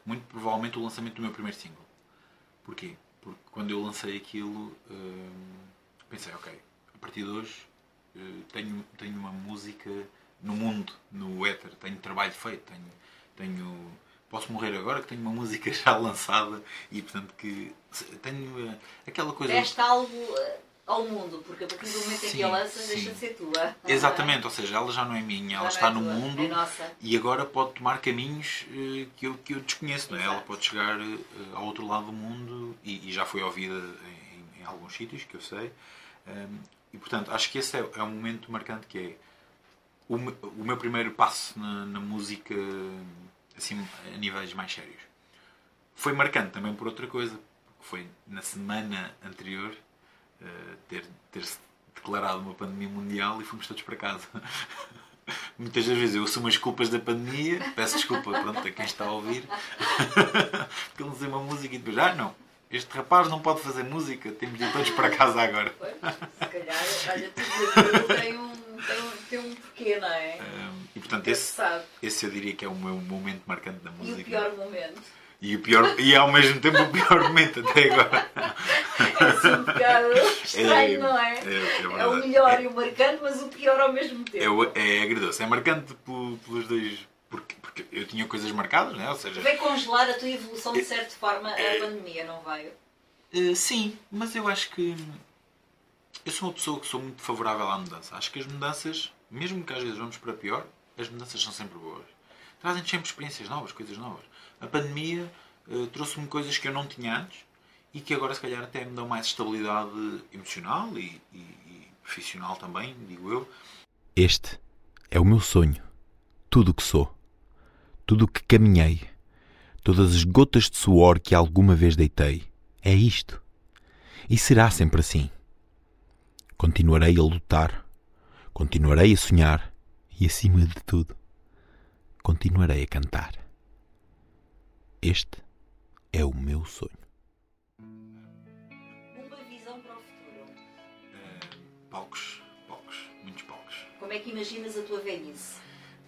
[0.04, 1.84] muito provavelmente o lançamento do meu primeiro single.
[2.64, 2.96] Porquê?
[3.20, 5.56] Porque quando eu lancei aquilo, hum,
[6.08, 6.52] pensei, ok,
[6.94, 7.66] a partir de hoje
[8.16, 9.90] hum, tenho, tenho uma música
[10.42, 12.92] no mundo, no éter, tenho trabalho feito, tenho,
[13.36, 13.92] tenho
[14.30, 17.74] posso morrer agora que tenho uma música já lançada e portanto que
[18.22, 19.52] tenho uh, aquela coisa.
[19.52, 20.52] Deste algo uh,
[20.86, 23.34] ao mundo, porque a partir do momento sim, em que a lanças deixa de ser
[23.34, 23.76] tua.
[23.86, 26.92] Exatamente, ou seja, ela já não é minha, ela está é no tua, mundo é
[27.00, 30.24] e agora pode tomar caminhos uh, que, eu, que eu desconheço, não é?
[30.24, 30.98] Ela pode chegar
[31.54, 35.34] ao outro lado do mundo e, e já foi ouvida em, em, alguns sítios que
[35.34, 35.72] eu sei.
[36.26, 36.58] Um,
[36.92, 39.16] e portanto, acho que esse é, é um momento marcante que é
[40.08, 42.54] o, o meu primeiro passo na, na música
[43.60, 45.00] assim, a níveis mais sérios.
[45.94, 49.70] Foi marcante também por outra coisa, que foi na semana anterior
[50.40, 51.58] uh, ter, ter-se
[51.94, 54.26] declarado uma pandemia mundial e fomos todos para casa.
[55.58, 59.04] Muitas das vezes eu assumo as culpas da pandemia, peço desculpa pronto, a quem está
[59.04, 59.44] a ouvir,
[60.90, 62.34] porque ele uma música e depois, ah não,
[62.68, 65.72] este rapaz não pode fazer música, temos de ir todos para casa agora.
[65.78, 70.38] Pois, se calhar, olha, tudo tem um tem, um, tem um porquê, não é?
[70.40, 70.69] Um, e
[71.10, 71.60] portanto, esse,
[72.00, 74.18] esse eu diria que é o meu momento marcante da música.
[74.18, 75.02] E o pior momento?
[75.42, 78.30] E, o pior, e ao mesmo tempo o pior momento até agora.
[79.00, 80.12] É assim um bocado
[80.44, 81.38] estranho, é, não é?
[81.38, 84.64] É, é, é o melhor e o marcante, mas o pior ao mesmo tempo.
[84.74, 85.42] É, é agridoce.
[85.42, 86.98] É marcante pelos dois.
[87.28, 89.08] Porque, porque eu tinha coisas marcadas, não é?
[89.08, 91.78] Ou seja, Veio congelar a tua evolução de certa forma a é.
[91.78, 92.72] pandemia, não veio?
[93.32, 94.94] Uh, sim, mas eu acho que
[96.24, 98.16] eu sou uma pessoa que sou muito favorável à mudança.
[98.16, 100.66] Acho que as mudanças, mesmo que às vezes vamos para pior,
[101.00, 102.04] as mudanças são sempre boas.
[102.60, 104.24] Trazem sempre experiências novas, coisas novas.
[104.60, 105.30] A pandemia
[105.68, 107.38] uh, trouxe-me coisas que eu não tinha antes
[107.92, 112.56] e que agora, se calhar, até me dão mais estabilidade emocional e, e, e profissional
[112.56, 113.50] também, digo eu.
[114.14, 114.60] Este
[115.10, 115.82] é o meu sonho.
[116.48, 117.16] Tudo o que sou.
[118.04, 119.08] Tudo o que caminhei.
[119.82, 122.44] Todas as gotas de suor que alguma vez deitei.
[122.82, 123.40] É isto.
[124.28, 125.30] E será sempre assim.
[126.56, 127.86] Continuarei a lutar,
[128.52, 129.69] continuarei a sonhar
[130.20, 131.16] e, acima de tudo,
[132.22, 133.32] continuarei a cantar.
[135.00, 135.38] Este
[136.12, 136.90] é o meu sonho.
[137.78, 140.44] Uma visão para o futuro.
[141.14, 143.86] Uh, palcos, palcos, muitos palcos.
[143.98, 145.56] Como é que imaginas a tua velhice?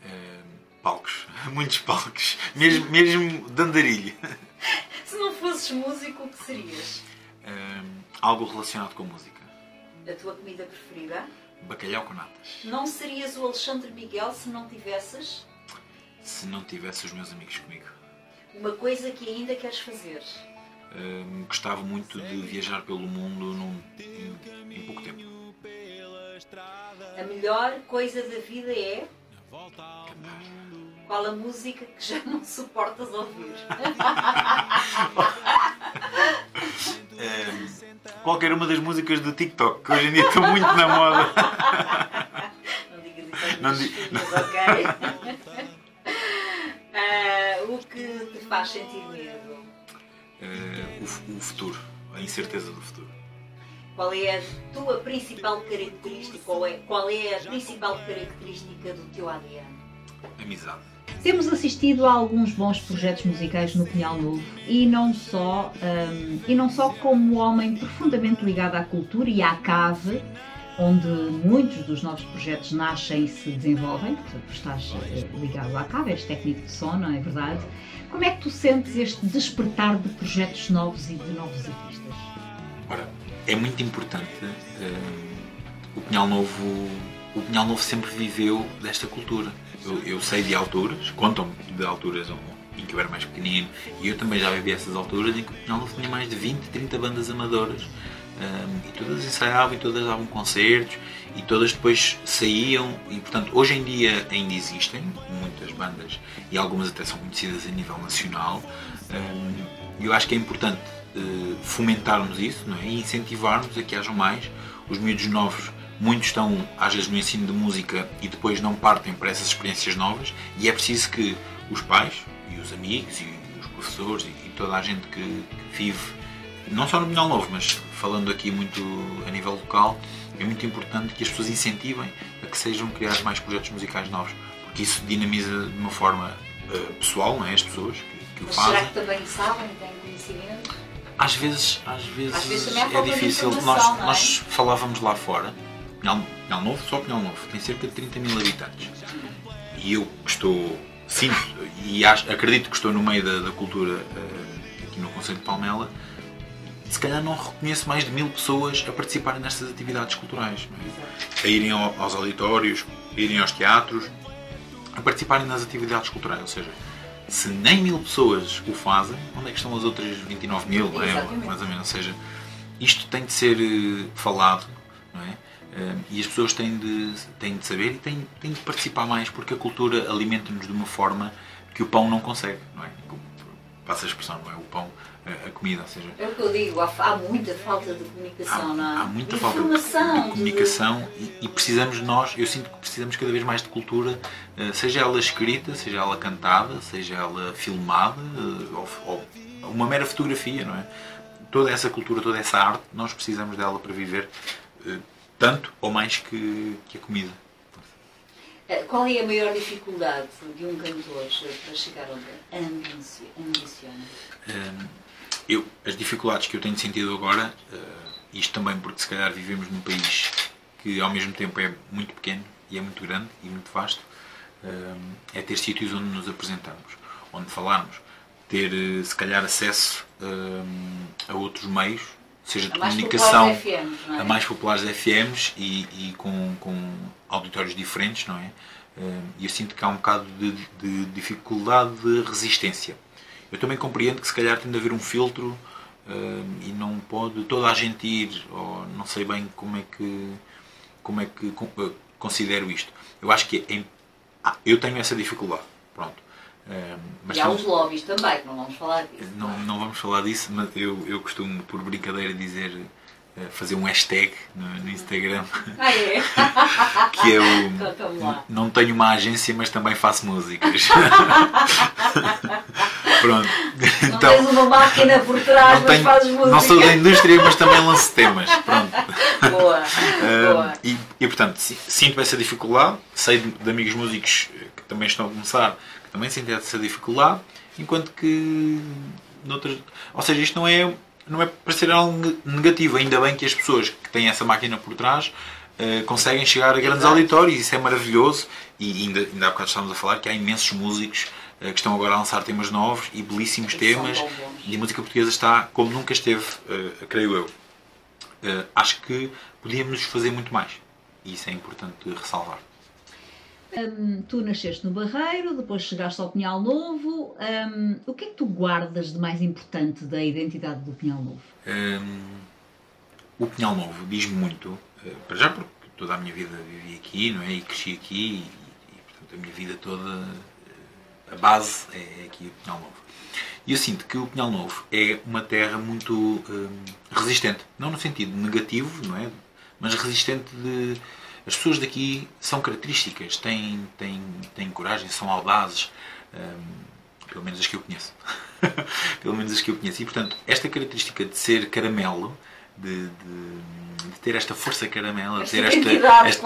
[0.05, 0.45] Uh,
[0.83, 4.15] palcos, muitos palcos, mesmo, mesmo de andarilho.
[5.07, 6.99] Se não fosses músico, o que serias?
[6.99, 9.41] Uh, algo relacionado com música.
[10.07, 11.27] A tua comida preferida?
[11.67, 12.61] Bacalhau com natas.
[12.65, 15.47] Não serias o Alexandre Miguel se não tivesses?
[16.23, 17.87] Se não tivesse os meus amigos comigo.
[18.55, 20.23] Uma coisa que ainda queres fazer?
[20.93, 24.37] Uh, gostava muito de viajar pelo mundo num, em,
[24.71, 25.23] em pouco tempo.
[27.19, 29.09] A melhor coisa da vida é?
[29.51, 30.07] Cantar.
[31.07, 33.55] Qual a música que já não suportas ouvir?
[38.23, 41.33] qualquer uma das músicas do TikTok, que hoje em dia estão muito na moda.
[43.61, 44.87] Não digas isso ok?
[46.95, 49.65] uh, o que te faz sentir medo?
[50.41, 51.79] Uh, o, o futuro,
[52.15, 53.09] a incerteza do futuro.
[53.95, 54.43] Qual é a
[54.73, 56.39] tua principal característica?
[56.45, 59.67] Qual é, qual é a principal característica do teu ADN?
[60.41, 60.92] Amizade.
[61.23, 66.55] Temos assistido a alguns bons projetos musicais no Pinhal Novo e não só, um, e
[66.55, 70.21] não só como homem profundamente ligado à cultura e à cave,
[70.77, 76.11] onde muitos dos novos projetos nascem e se desenvolvem, portanto estás eh, ligado à cave,
[76.11, 77.61] és técnico de som, não é verdade?
[78.11, 82.15] Como é que tu sentes este despertar de projetos novos e de novos artistas?
[82.91, 83.09] Ora,
[83.47, 84.27] é muito importante.
[84.81, 86.89] Um, o Pinhal Novo,
[87.37, 89.53] o Pinhal Novo sempre viveu desta cultura
[89.85, 92.29] eu, eu sei de alturas, contam-me de alturas
[92.77, 93.69] em que eu era mais pequenino
[94.01, 96.69] e eu também já vivi essas alturas em que o Penalva tinha mais de 20,
[96.71, 100.97] 30 bandas amadoras um, e todas ensaiavam e todas davam concertos
[101.37, 105.03] e todas depois saíam e portanto hoje em dia ainda existem
[105.41, 106.19] muitas bandas
[106.51, 108.63] e algumas até são conhecidas a nível nacional
[109.11, 110.81] e um, eu acho que é importante
[111.15, 112.87] eh, fomentarmos isso não é?
[112.87, 114.51] e incentivarmos a que hajam mais.
[114.89, 115.71] Os miúdos novos,
[116.03, 119.95] muitos estão às vezes no ensino de música e depois não partem para essas experiências
[119.95, 121.37] novas e é preciso que
[121.71, 122.13] os pais
[122.51, 123.27] e os amigos e
[123.61, 126.13] os professores e, toda a gente que, vive,
[126.69, 128.83] não só no Pinhal Novo, mas falando aqui muito
[129.27, 129.99] a nível local,
[130.39, 134.33] é muito importante que as pessoas incentivem a que sejam criados mais projetos musicais novos,
[134.65, 136.37] porque isso dinamiza de uma forma
[136.69, 137.55] uh, pessoal, não é?
[137.55, 138.73] As pessoas que, que Mas o fazem.
[138.73, 140.75] será que também sabem, têm conhecimento?
[141.19, 143.51] Às vezes, às vezes, Às vezes é difícil.
[143.63, 144.03] Nós, é?
[144.03, 145.55] nós falávamos lá fora,
[146.03, 148.91] Pinhal, só Pinhal Novo, tem cerca de 30 mil habitantes.
[149.79, 150.79] E eu que estou,
[151.09, 151.35] sinto
[151.85, 155.45] e acho- acredito que estou no meio da, da cultura eh, aqui no Conselho de
[155.45, 155.91] Palmela,
[156.91, 160.69] se calhar não reconheço mais de mil pessoas a participarem nestas atividades culturais.
[160.71, 161.47] não é?
[161.47, 162.85] A irem ao- aos auditórios,
[163.17, 164.11] a irem aos teatros,
[164.95, 166.41] a participarem nas atividades culturais.
[166.43, 166.69] Ou seja,
[167.29, 170.87] se nem mil pessoas o fazem, onde é que estão as outras 29 mil?
[171.03, 171.15] é?
[171.47, 171.79] Mais ou menos.
[171.79, 172.15] Ou seja,
[172.79, 174.67] isto tem de ser eh, falado,
[175.15, 175.35] não é?
[175.75, 179.31] Eh, E as pessoas têm de, têm de saber e têm, têm de participar mais
[179.31, 181.33] porque a cultura alimenta-nos de uma forma
[181.75, 182.91] que o pão não consegue, não é?
[183.87, 184.55] Passa a expressão, não é?
[184.55, 184.89] O pão,
[185.27, 188.03] a, a comida, ou seja, É o que eu digo, há, há muita falta de
[188.05, 188.97] há, comunicação, não é?
[189.01, 193.17] há muita falta de, informação, de comunicação e, e precisamos nós, eu sinto que precisamos
[193.17, 194.21] cada vez mais de cultura,
[194.57, 199.25] eh, seja ela escrita, seja ela cantada, seja ela filmada, eh, ou, ou
[199.71, 200.87] uma mera fotografia, não é?
[201.51, 204.29] Toda essa cultura, toda essa arte, nós precisamos dela para viver
[204.87, 204.99] eh,
[205.43, 207.33] tanto ou mais que, que a comida.
[208.69, 211.27] Eh, Qual é a maior dificuldade de um cantor
[211.67, 212.25] para chegar onde
[212.57, 214.05] ambici- ambiciona?
[214.49, 214.87] Hum,
[215.49, 217.77] eu, as dificuldades que eu tenho sentido agora, eh,
[218.33, 220.31] isto também porque se calhar vivemos num país
[220.81, 224.01] que ao mesmo tempo é muito pequeno e é muito grande e muito vasto,
[224.63, 226.93] hum, é ter sítios onde nos apresentarmos,
[227.33, 227.97] onde falarmos,
[228.49, 232.03] ter eh, se calhar acesso hum, a outros meios,
[232.45, 234.21] seja de A mais comunicação, populares FMs, é?
[234.21, 236.93] a mais populares FMs e, e com, com
[237.29, 238.51] auditórios diferentes, não é?
[238.99, 242.97] Hum, E eu sinto que há um bocado de, de dificuldade de resistência.
[243.51, 245.59] Eu também compreendo que se calhar tem de haver um filtro
[246.09, 250.33] hum, e não pode toda a gente ir, ou não sei bem como é que,
[251.03, 252.93] como é que eh, considero isto.
[253.21, 253.85] Eu acho que é,
[254.45, 255.63] ah, eu tenho essa dificuldade.
[255.95, 256.22] Pronto.
[256.71, 256.97] Hum,
[257.27, 259.31] mas E há os lobbies também, que não vamos falar disso.
[259.37, 262.81] não, não vamos falar disso, mas eu, eu costumo, por brincadeira, dizer
[263.37, 265.43] eh, fazer um hashtag no, no Instagram
[265.79, 266.23] Ah, é?
[267.13, 267.73] que é o
[268.49, 270.89] não tenho uma agência, mas também faço músicas.
[273.21, 273.49] Pronto.
[274.11, 276.51] Não tens uma máquina por trás, mas tenho- fazes música.
[276.51, 278.51] não sou da indústria, mas também lanço temas.
[278.57, 278.91] Pronto.
[279.51, 280.73] Boa, Ah, boa.
[280.83, 282.97] e, e, portanto, si- sinto essa dificuldade.
[283.15, 285.77] Sei de, de amigos músicos que também estão a começar
[286.13, 287.41] também sentem essa dificuldade,
[287.79, 288.79] enquanto que
[289.45, 289.79] noutras.
[290.15, 290.95] Ou seja, isto não é,
[291.27, 292.97] não é para ser algo neg- negativo.
[292.99, 295.33] Ainda bem que as pessoas que têm essa máquina por trás
[295.79, 297.15] eh, conseguem chegar a grandes Exato.
[297.15, 298.47] auditórios, isso é maravilhoso.
[298.79, 301.27] E ainda, ainda há bocado estávamos a falar que há imensos músicos
[301.61, 304.25] eh, que estão agora a lançar temas novos e belíssimos E são temas.
[304.67, 307.51] E a música portuguesa está como nunca esteve, eh, creio eu.
[308.75, 309.31] Acho que
[309.63, 310.73] podíamos fazer muito mais.
[311.25, 312.59] E isso é importante ressalvar.
[313.75, 317.35] Hum, tu nasceste no Barreiro, depois chegaste ao Pinhal Novo.
[317.41, 321.41] Hum, o que é que tu guardas de mais importante da identidade do Pinhal Novo?
[321.67, 322.39] Hum,
[323.39, 327.31] o Pinhal Novo diz-me muito, eh, para já porque toda a minha vida vivi aqui,
[327.31, 327.53] não é?
[327.53, 330.29] E cresci aqui e, e, portanto a minha vida toda,
[330.69, 333.03] eh, a base é aqui o Pinhal Novo.
[333.67, 336.45] E eu sinto que o Pinhal Novo é uma terra muito
[337.11, 339.31] resistente, não no sentido negativo, não é?
[339.81, 341.01] Mas resistente de.
[341.47, 344.23] As pessoas daqui são características, têm, têm,
[344.55, 345.91] têm coragem, são audazes,
[346.35, 346.39] hum,
[347.29, 348.13] pelo menos as que eu conheço.
[349.23, 350.03] pelo menos as que eu conheço.
[350.03, 352.37] E portanto, esta característica de ser caramelo,
[352.77, 355.91] de, de- de ter esta força caramelo, de ter esta,
[356.29, 356.43] esta-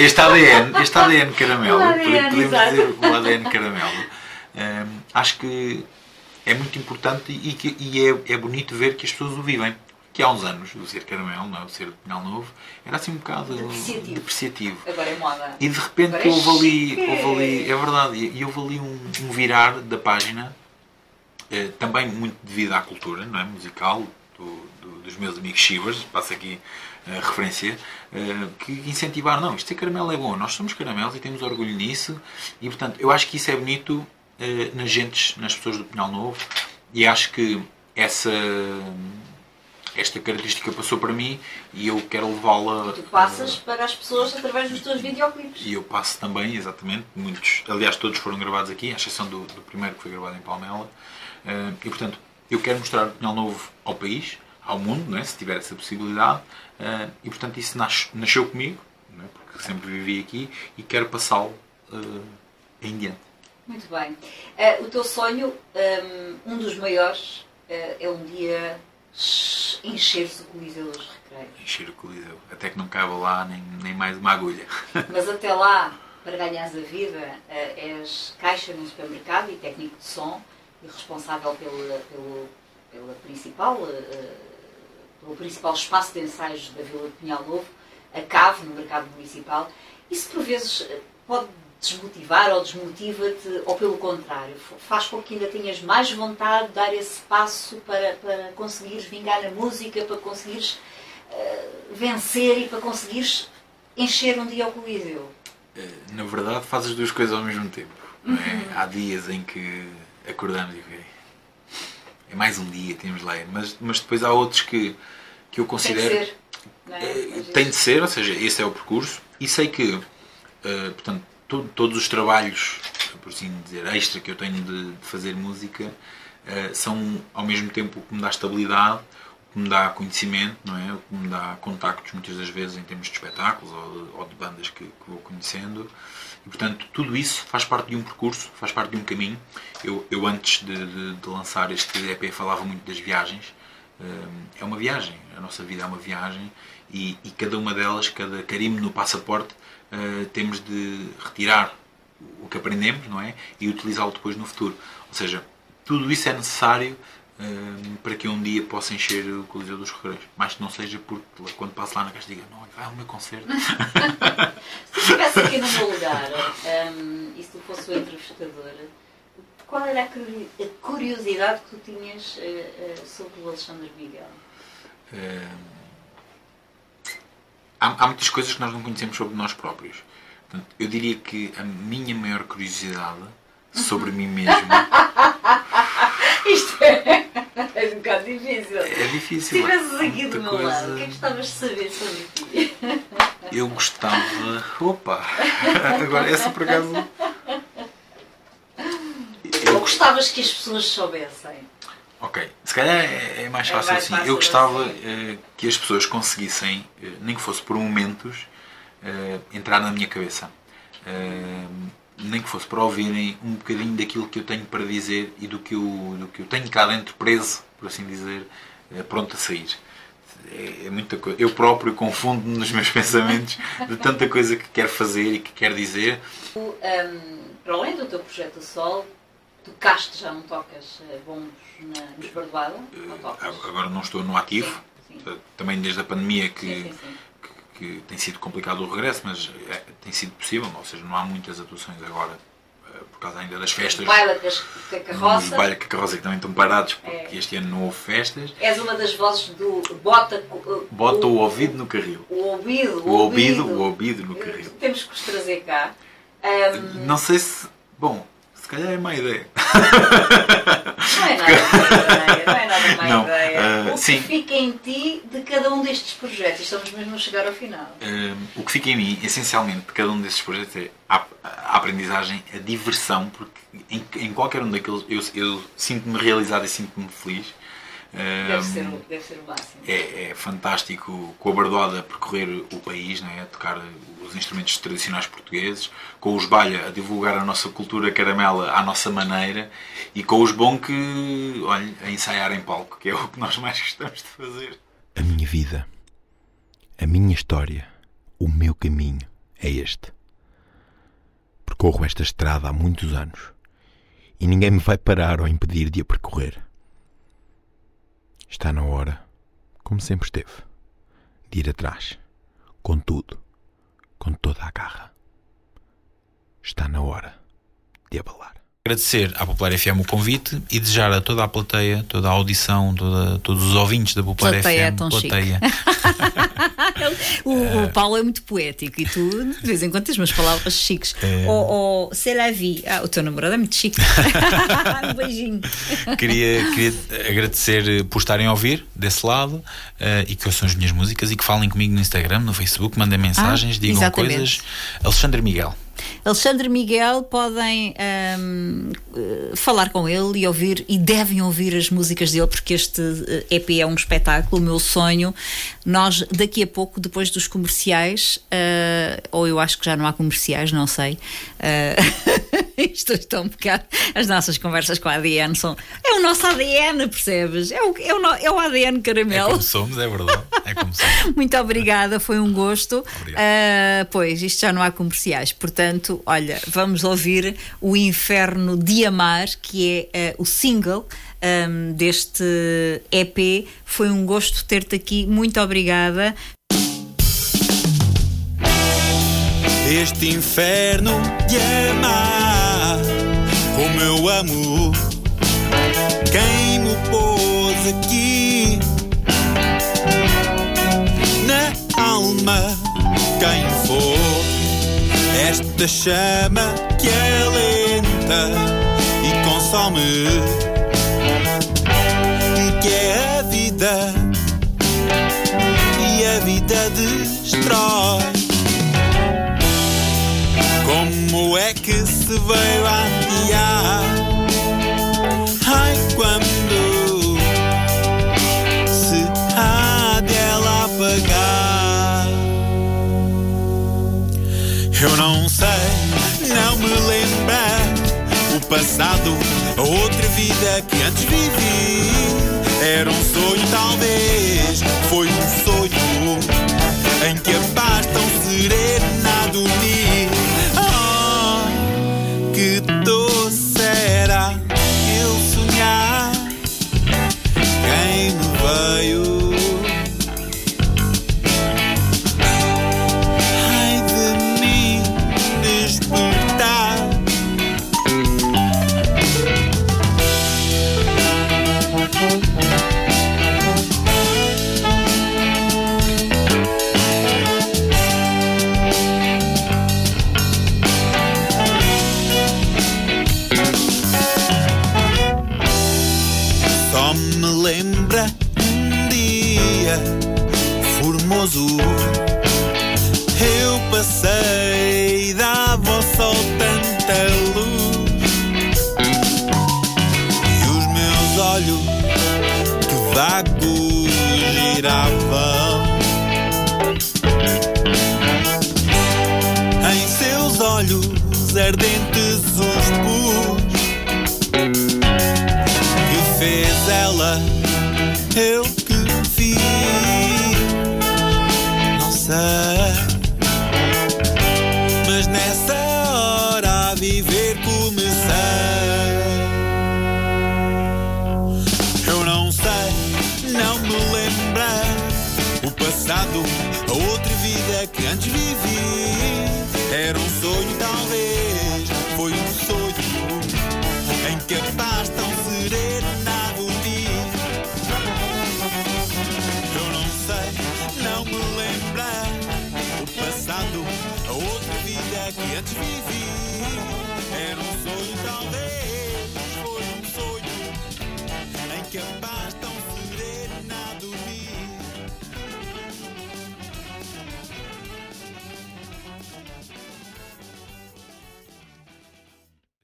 [0.00, 4.04] este ADN, este ADN caramelo, ADN, podemos dizer o ADN caramelo,
[4.54, 5.84] hum, acho que
[6.44, 9.74] é muito importante e, e é, é bonito ver que as pessoas o vivem.
[10.16, 11.64] Que há uns anos, o ser caramelo, não é?
[11.64, 12.50] o ser de Pinhal Novo,
[12.86, 14.14] era assim um bocado Depreciativo.
[14.14, 14.78] depreciativo.
[14.88, 15.56] Agora é moda.
[15.60, 17.02] E de repente Agora é houve ali, chique.
[17.02, 20.56] houve ali, é verdade, e houve ali um, um virar da página,
[21.50, 23.44] eh, também muito devido à cultura não é?
[23.44, 24.04] musical
[24.38, 26.58] do- do- dos meus amigos Chivas, passo aqui
[27.06, 27.78] a referência,
[28.10, 31.74] eh, que incentivaram, não, isto ser caramelo é bom, nós somos caramelos e temos orgulho
[31.76, 32.18] nisso,
[32.62, 34.04] e portanto eu acho que isso é bonito
[34.40, 36.38] eh, nas gentes, nas pessoas do Pinhal Novo,
[36.94, 37.60] e acho que
[37.94, 38.30] essa
[39.96, 41.40] esta característica passou para mim
[41.72, 45.62] e eu quero levá-la Tu passas para as pessoas através dos teus videoclipes.
[45.64, 49.62] e eu passo também, exatamente, muitos, aliás todos foram gravados aqui, à exceção do, do
[49.62, 50.88] primeiro que foi gravado em Palmela.
[51.46, 52.18] Eh, e portanto,
[52.50, 55.24] eu quero mostrar o Pinhal Novo ao país, ao mundo, não é?
[55.24, 56.40] se tiver essa possibilidade,
[56.80, 58.80] uh, e portanto isso nasce, nasceu comigo,
[59.18, 59.22] é?
[59.32, 61.54] porque sempre vivi aqui e quero passá-lo
[61.92, 62.24] uh,
[62.82, 63.18] em diante.
[63.66, 64.12] Muito bem.
[64.12, 68.78] Uh, o teu sonho, um, um dos maiores, é um dia
[69.82, 71.60] encher-se o Coliseu dos Recreios.
[71.60, 74.66] Encher o Coliseu, até que não cabe lá nem, nem mais uma agulha.
[75.10, 80.40] Mas até lá, para ganhares a vida, és caixa num supermercado e técnico de som
[80.82, 82.48] e responsável pela, pelo,
[82.92, 83.78] pela principal,
[85.20, 87.66] pelo principal espaço de ensaios da Vila de Pinhal Novo,
[88.12, 89.70] a CAV, no mercado municipal.
[90.10, 90.88] Isso por vezes
[91.26, 91.48] pode
[91.88, 94.54] desmotivar ou desmotiva-te, ou pelo contrário,
[94.88, 99.44] faz com que ainda tenhas mais vontade de dar esse passo para, para conseguires vingar
[99.44, 100.78] a música, para conseguires
[101.30, 103.48] uh, vencer e para conseguires
[103.96, 105.30] encher um dia o Coliseu?
[105.76, 107.92] Eh, na verdade, faz as duas coisas ao mesmo tempo.
[108.26, 108.30] É?
[108.30, 108.62] Uhum.
[108.76, 109.88] Há dias em que
[110.28, 111.04] acordamos e okay,
[112.30, 114.96] é mais um dia, temos lá, mas, mas depois há outros que,
[115.50, 116.08] que eu considero.
[116.08, 116.36] Tem de ser.
[116.88, 117.52] É?
[117.52, 120.02] tem de ser, ou seja, esse é o percurso, e sei que, uh,
[120.92, 122.80] portanto, todo, todos os trabalhos,
[123.22, 127.70] por assim dizer, extra que eu tenho de, de fazer música uh, são ao mesmo
[127.70, 129.00] tempo o que me dá estabilidade,
[129.50, 130.92] o que me dá conhecimento, não é?
[130.92, 134.34] o que me dá contactos muitas das vezes em termos de espetáculos ou ou de
[134.34, 135.90] bandas que, que, vou conhecendo.
[136.44, 139.38] E, portanto, tudo isso faz parte de um percurso, faz parte de um caminho.
[139.84, 143.54] Eu, eu antes de, de, de lançar este EP, falava muito das viagens.
[144.00, 144.28] Uh,
[144.60, 146.52] é uma viagem, a nossa vida é uma viagem
[146.92, 149.54] e, e cada uma delas, cada carimbo no passaporte,
[149.92, 151.74] uh, temos de retirar
[152.42, 153.34] o que aprendemos não é?
[153.60, 154.76] e utilizá-lo depois no futuro.
[155.08, 155.44] Ou seja,
[155.84, 156.96] tudo isso é necessário
[157.38, 160.22] uh, para que um dia possa encher o Coliseu dos Correios.
[160.36, 163.06] Mas que não seja porque quando passo lá na caixa diga, não, vai ao meu
[163.06, 163.46] concerto.
[164.92, 166.30] se estivesse aqui no meu lugar
[166.92, 168.72] um, e se tu fosse o entrevistador,
[169.66, 170.08] qual era a
[170.80, 174.28] curiosidade que tu tinhas uh, sobre o Alexandre Miguel?
[177.80, 179.96] Há, há, muitas coisas que nós não conhecemos sobre nós próprios.
[180.48, 183.22] Portanto, eu diria que a minha maior curiosidade
[183.72, 184.52] sobre mim mesmo.
[186.46, 187.26] Isto é,
[187.74, 188.78] é um bocado difícil.
[188.78, 189.40] É difícil.
[189.40, 190.66] Se estivesses aqui do meu coisa...
[190.66, 192.76] lado, o que é que gostavas de saber sobre ti?
[193.52, 194.64] Eu gostava.
[194.80, 195.24] Opa!
[196.02, 196.92] Agora, essa por acaso.
[199.44, 199.74] Eu...
[199.74, 201.56] Ou gostavas que as pessoas soubessem?
[202.26, 204.14] Ok, se calhar é, é mais fácil é mais assim.
[204.14, 205.34] Fácil eu gostava assim.
[205.34, 208.48] uh, que as pessoas conseguissem, uh, nem que fosse por momentos,
[209.02, 210.50] uh, entrar na minha cabeça.
[212.18, 215.60] nem que fosse para ouvirem um bocadinho daquilo que eu tenho para dizer e do
[215.60, 218.44] que eu, do que eu tenho cá dentro preso, por assim dizer,
[219.08, 219.68] pronto a sair.
[220.50, 221.40] É, é muita coisa.
[221.40, 223.56] Eu próprio confundo-me nos meus pensamentos
[223.88, 226.18] de tanta coisa que quero fazer e que quero dizer.
[226.56, 229.06] Um, para além do teu projeto Sol,
[229.66, 232.76] tocaste já, não tocas bombos na, nos Bardoada?
[233.64, 235.38] Agora não estou no ativo, sim, sim.
[235.56, 236.94] também desde a pandemia que, sim,
[237.42, 241.16] que, que, tem sido complicado o regresso, mas é, tem sido possível, ou seja, não
[241.16, 242.38] há muitas atuações agora
[242.88, 244.00] eh, por causa ainda das festas.
[244.00, 245.44] Os baila com a carroça.
[245.44, 247.38] Os baila com a carroça que também estão parados porque é.
[247.38, 248.54] este ano não houve festas.
[248.60, 250.42] És uma das vozes do bota,
[250.90, 252.24] bota o, o ouvido no carril.
[252.30, 254.70] O ouvido, o, o ouvido, ouvido, o ouvido no carril.
[254.78, 255.92] Temos que os trazer cá.
[256.44, 257.06] Um...
[257.06, 257.68] Não sei se.
[257.98, 258.26] Bom,
[258.66, 259.46] se calhar é má ideia.
[261.16, 263.60] Não é nada má ideia, não é nada má não, ideia.
[263.60, 264.20] Uh, o que sim.
[264.20, 266.62] fica em ti de cada um destes projetos?
[266.62, 267.96] Estamos mesmo a chegar ao final.
[268.02, 271.76] Uh, o que fica em mim, essencialmente, de cada um destes projetos é a, a
[271.76, 277.08] aprendizagem, a diversão, porque em, em qualquer um daqueles eu, eu sinto-me realizado e sinto-me
[277.08, 277.46] feliz.
[278.16, 279.82] Deve ser, deve ser o máximo.
[279.86, 283.78] É, é, fantástico com a Bardoada percorrer o país, né, a tocar
[284.26, 289.10] os instrumentos tradicionais portugueses, com os Balha a divulgar a nossa cultura caramela à nossa
[289.10, 289.70] maneira
[290.14, 293.58] e com os Bom que, olha, a ensaiar em palco, que é o que nós
[293.58, 294.80] mais gostamos de fazer.
[295.14, 295.86] A minha vida,
[296.98, 297.86] a minha história,
[298.38, 299.26] o meu caminho
[299.60, 300.12] é este.
[301.66, 303.52] Percorro esta estrada há muitos anos
[304.40, 306.65] e ninguém me vai parar ou impedir de a percorrer.
[308.48, 309.26] Está na hora,
[309.82, 310.64] como sempre esteve,
[311.50, 312.18] de ir atrás,
[312.80, 313.42] com tudo,
[314.18, 315.12] com toda a garra.
[316.62, 317.40] Está na hora
[318.10, 318.55] de abalar.
[318.86, 322.94] Agradecer à Popular FM o convite e desejar a toda a plateia, toda a audição,
[322.94, 324.86] toda, todos os ouvintes da Popular plateia FM.
[324.86, 325.60] É tão plateia.
[327.44, 330.30] o, uh, o, Paulo é muito poético e tu, de vez em quando, tens umas
[330.30, 331.16] palavras chiques.
[331.20, 332.84] Uh, ou, ou c'est la vie.
[332.86, 334.00] Ah, o teu namorado é muito chique.
[335.10, 335.60] um beijinho.
[336.16, 336.94] Queria, queria
[337.28, 339.64] agradecer por estarem a ouvir desse lado uh,
[340.28, 343.18] e que ouçam as minhas músicas e que falem comigo no Instagram, no Facebook, mandem
[343.18, 344.36] mensagens, ah, digam exatamente.
[344.36, 344.60] coisas.
[345.02, 345.74] Alexandre Miguel.
[346.24, 347.94] Alexandre Miguel podem
[348.38, 348.92] um,
[349.54, 353.02] falar com ele e ouvir, e devem ouvir as músicas dele, porque este
[353.50, 354.60] EP é um espetáculo.
[354.60, 355.34] O meu sonho,
[355.84, 360.12] nós daqui a pouco, depois dos comerciais, uh, ou eu acho que já não há
[360.12, 361.18] comerciais, não sei.
[361.60, 363.84] Uh, isto está um bocado.
[364.14, 365.76] As nossas conversas com a ADN são.
[366.04, 367.70] É o nosso ADN, percebes?
[367.70, 369.48] É o, é o, é o ADN caramelo.
[369.48, 370.42] É como somos, é verdade.
[370.64, 371.16] É como somos.
[371.36, 372.98] Muito obrigada, foi um gosto.
[372.98, 375.52] Uh, pois, isto já não há comerciais.
[375.52, 381.06] Portanto, olha, vamos ouvir o Inferno de Amar, que é uh, o single.
[381.36, 382.42] Um, deste
[383.12, 383.68] EP.
[383.84, 385.26] Foi um gosto ter-te aqui.
[385.26, 386.34] Muito obrigada.
[389.88, 391.12] Este inferno
[391.48, 391.58] de
[391.90, 392.98] amar,
[393.76, 394.92] como eu amo,
[396.32, 398.80] quem me pôs aqui
[401.46, 402.76] na alma,
[403.38, 404.18] quem for
[405.48, 408.50] esta chama que é lenta
[409.22, 410.26] e consome,
[412.82, 414.14] que é a vida
[416.10, 418.35] e a vida destrói.
[421.58, 424.02] É que se veio a adiar?
[425.66, 427.38] Ai, quando
[428.86, 429.24] se
[429.56, 432.28] há dela apagar?
[435.00, 435.66] Eu não sei,
[436.54, 437.80] não me lembrar
[438.54, 439.34] o passado,
[439.78, 442.10] a outra vida que antes vivi.
[442.82, 446.38] Era um sonho, talvez, foi um sonho
[447.30, 448.95] em que a paz tão serena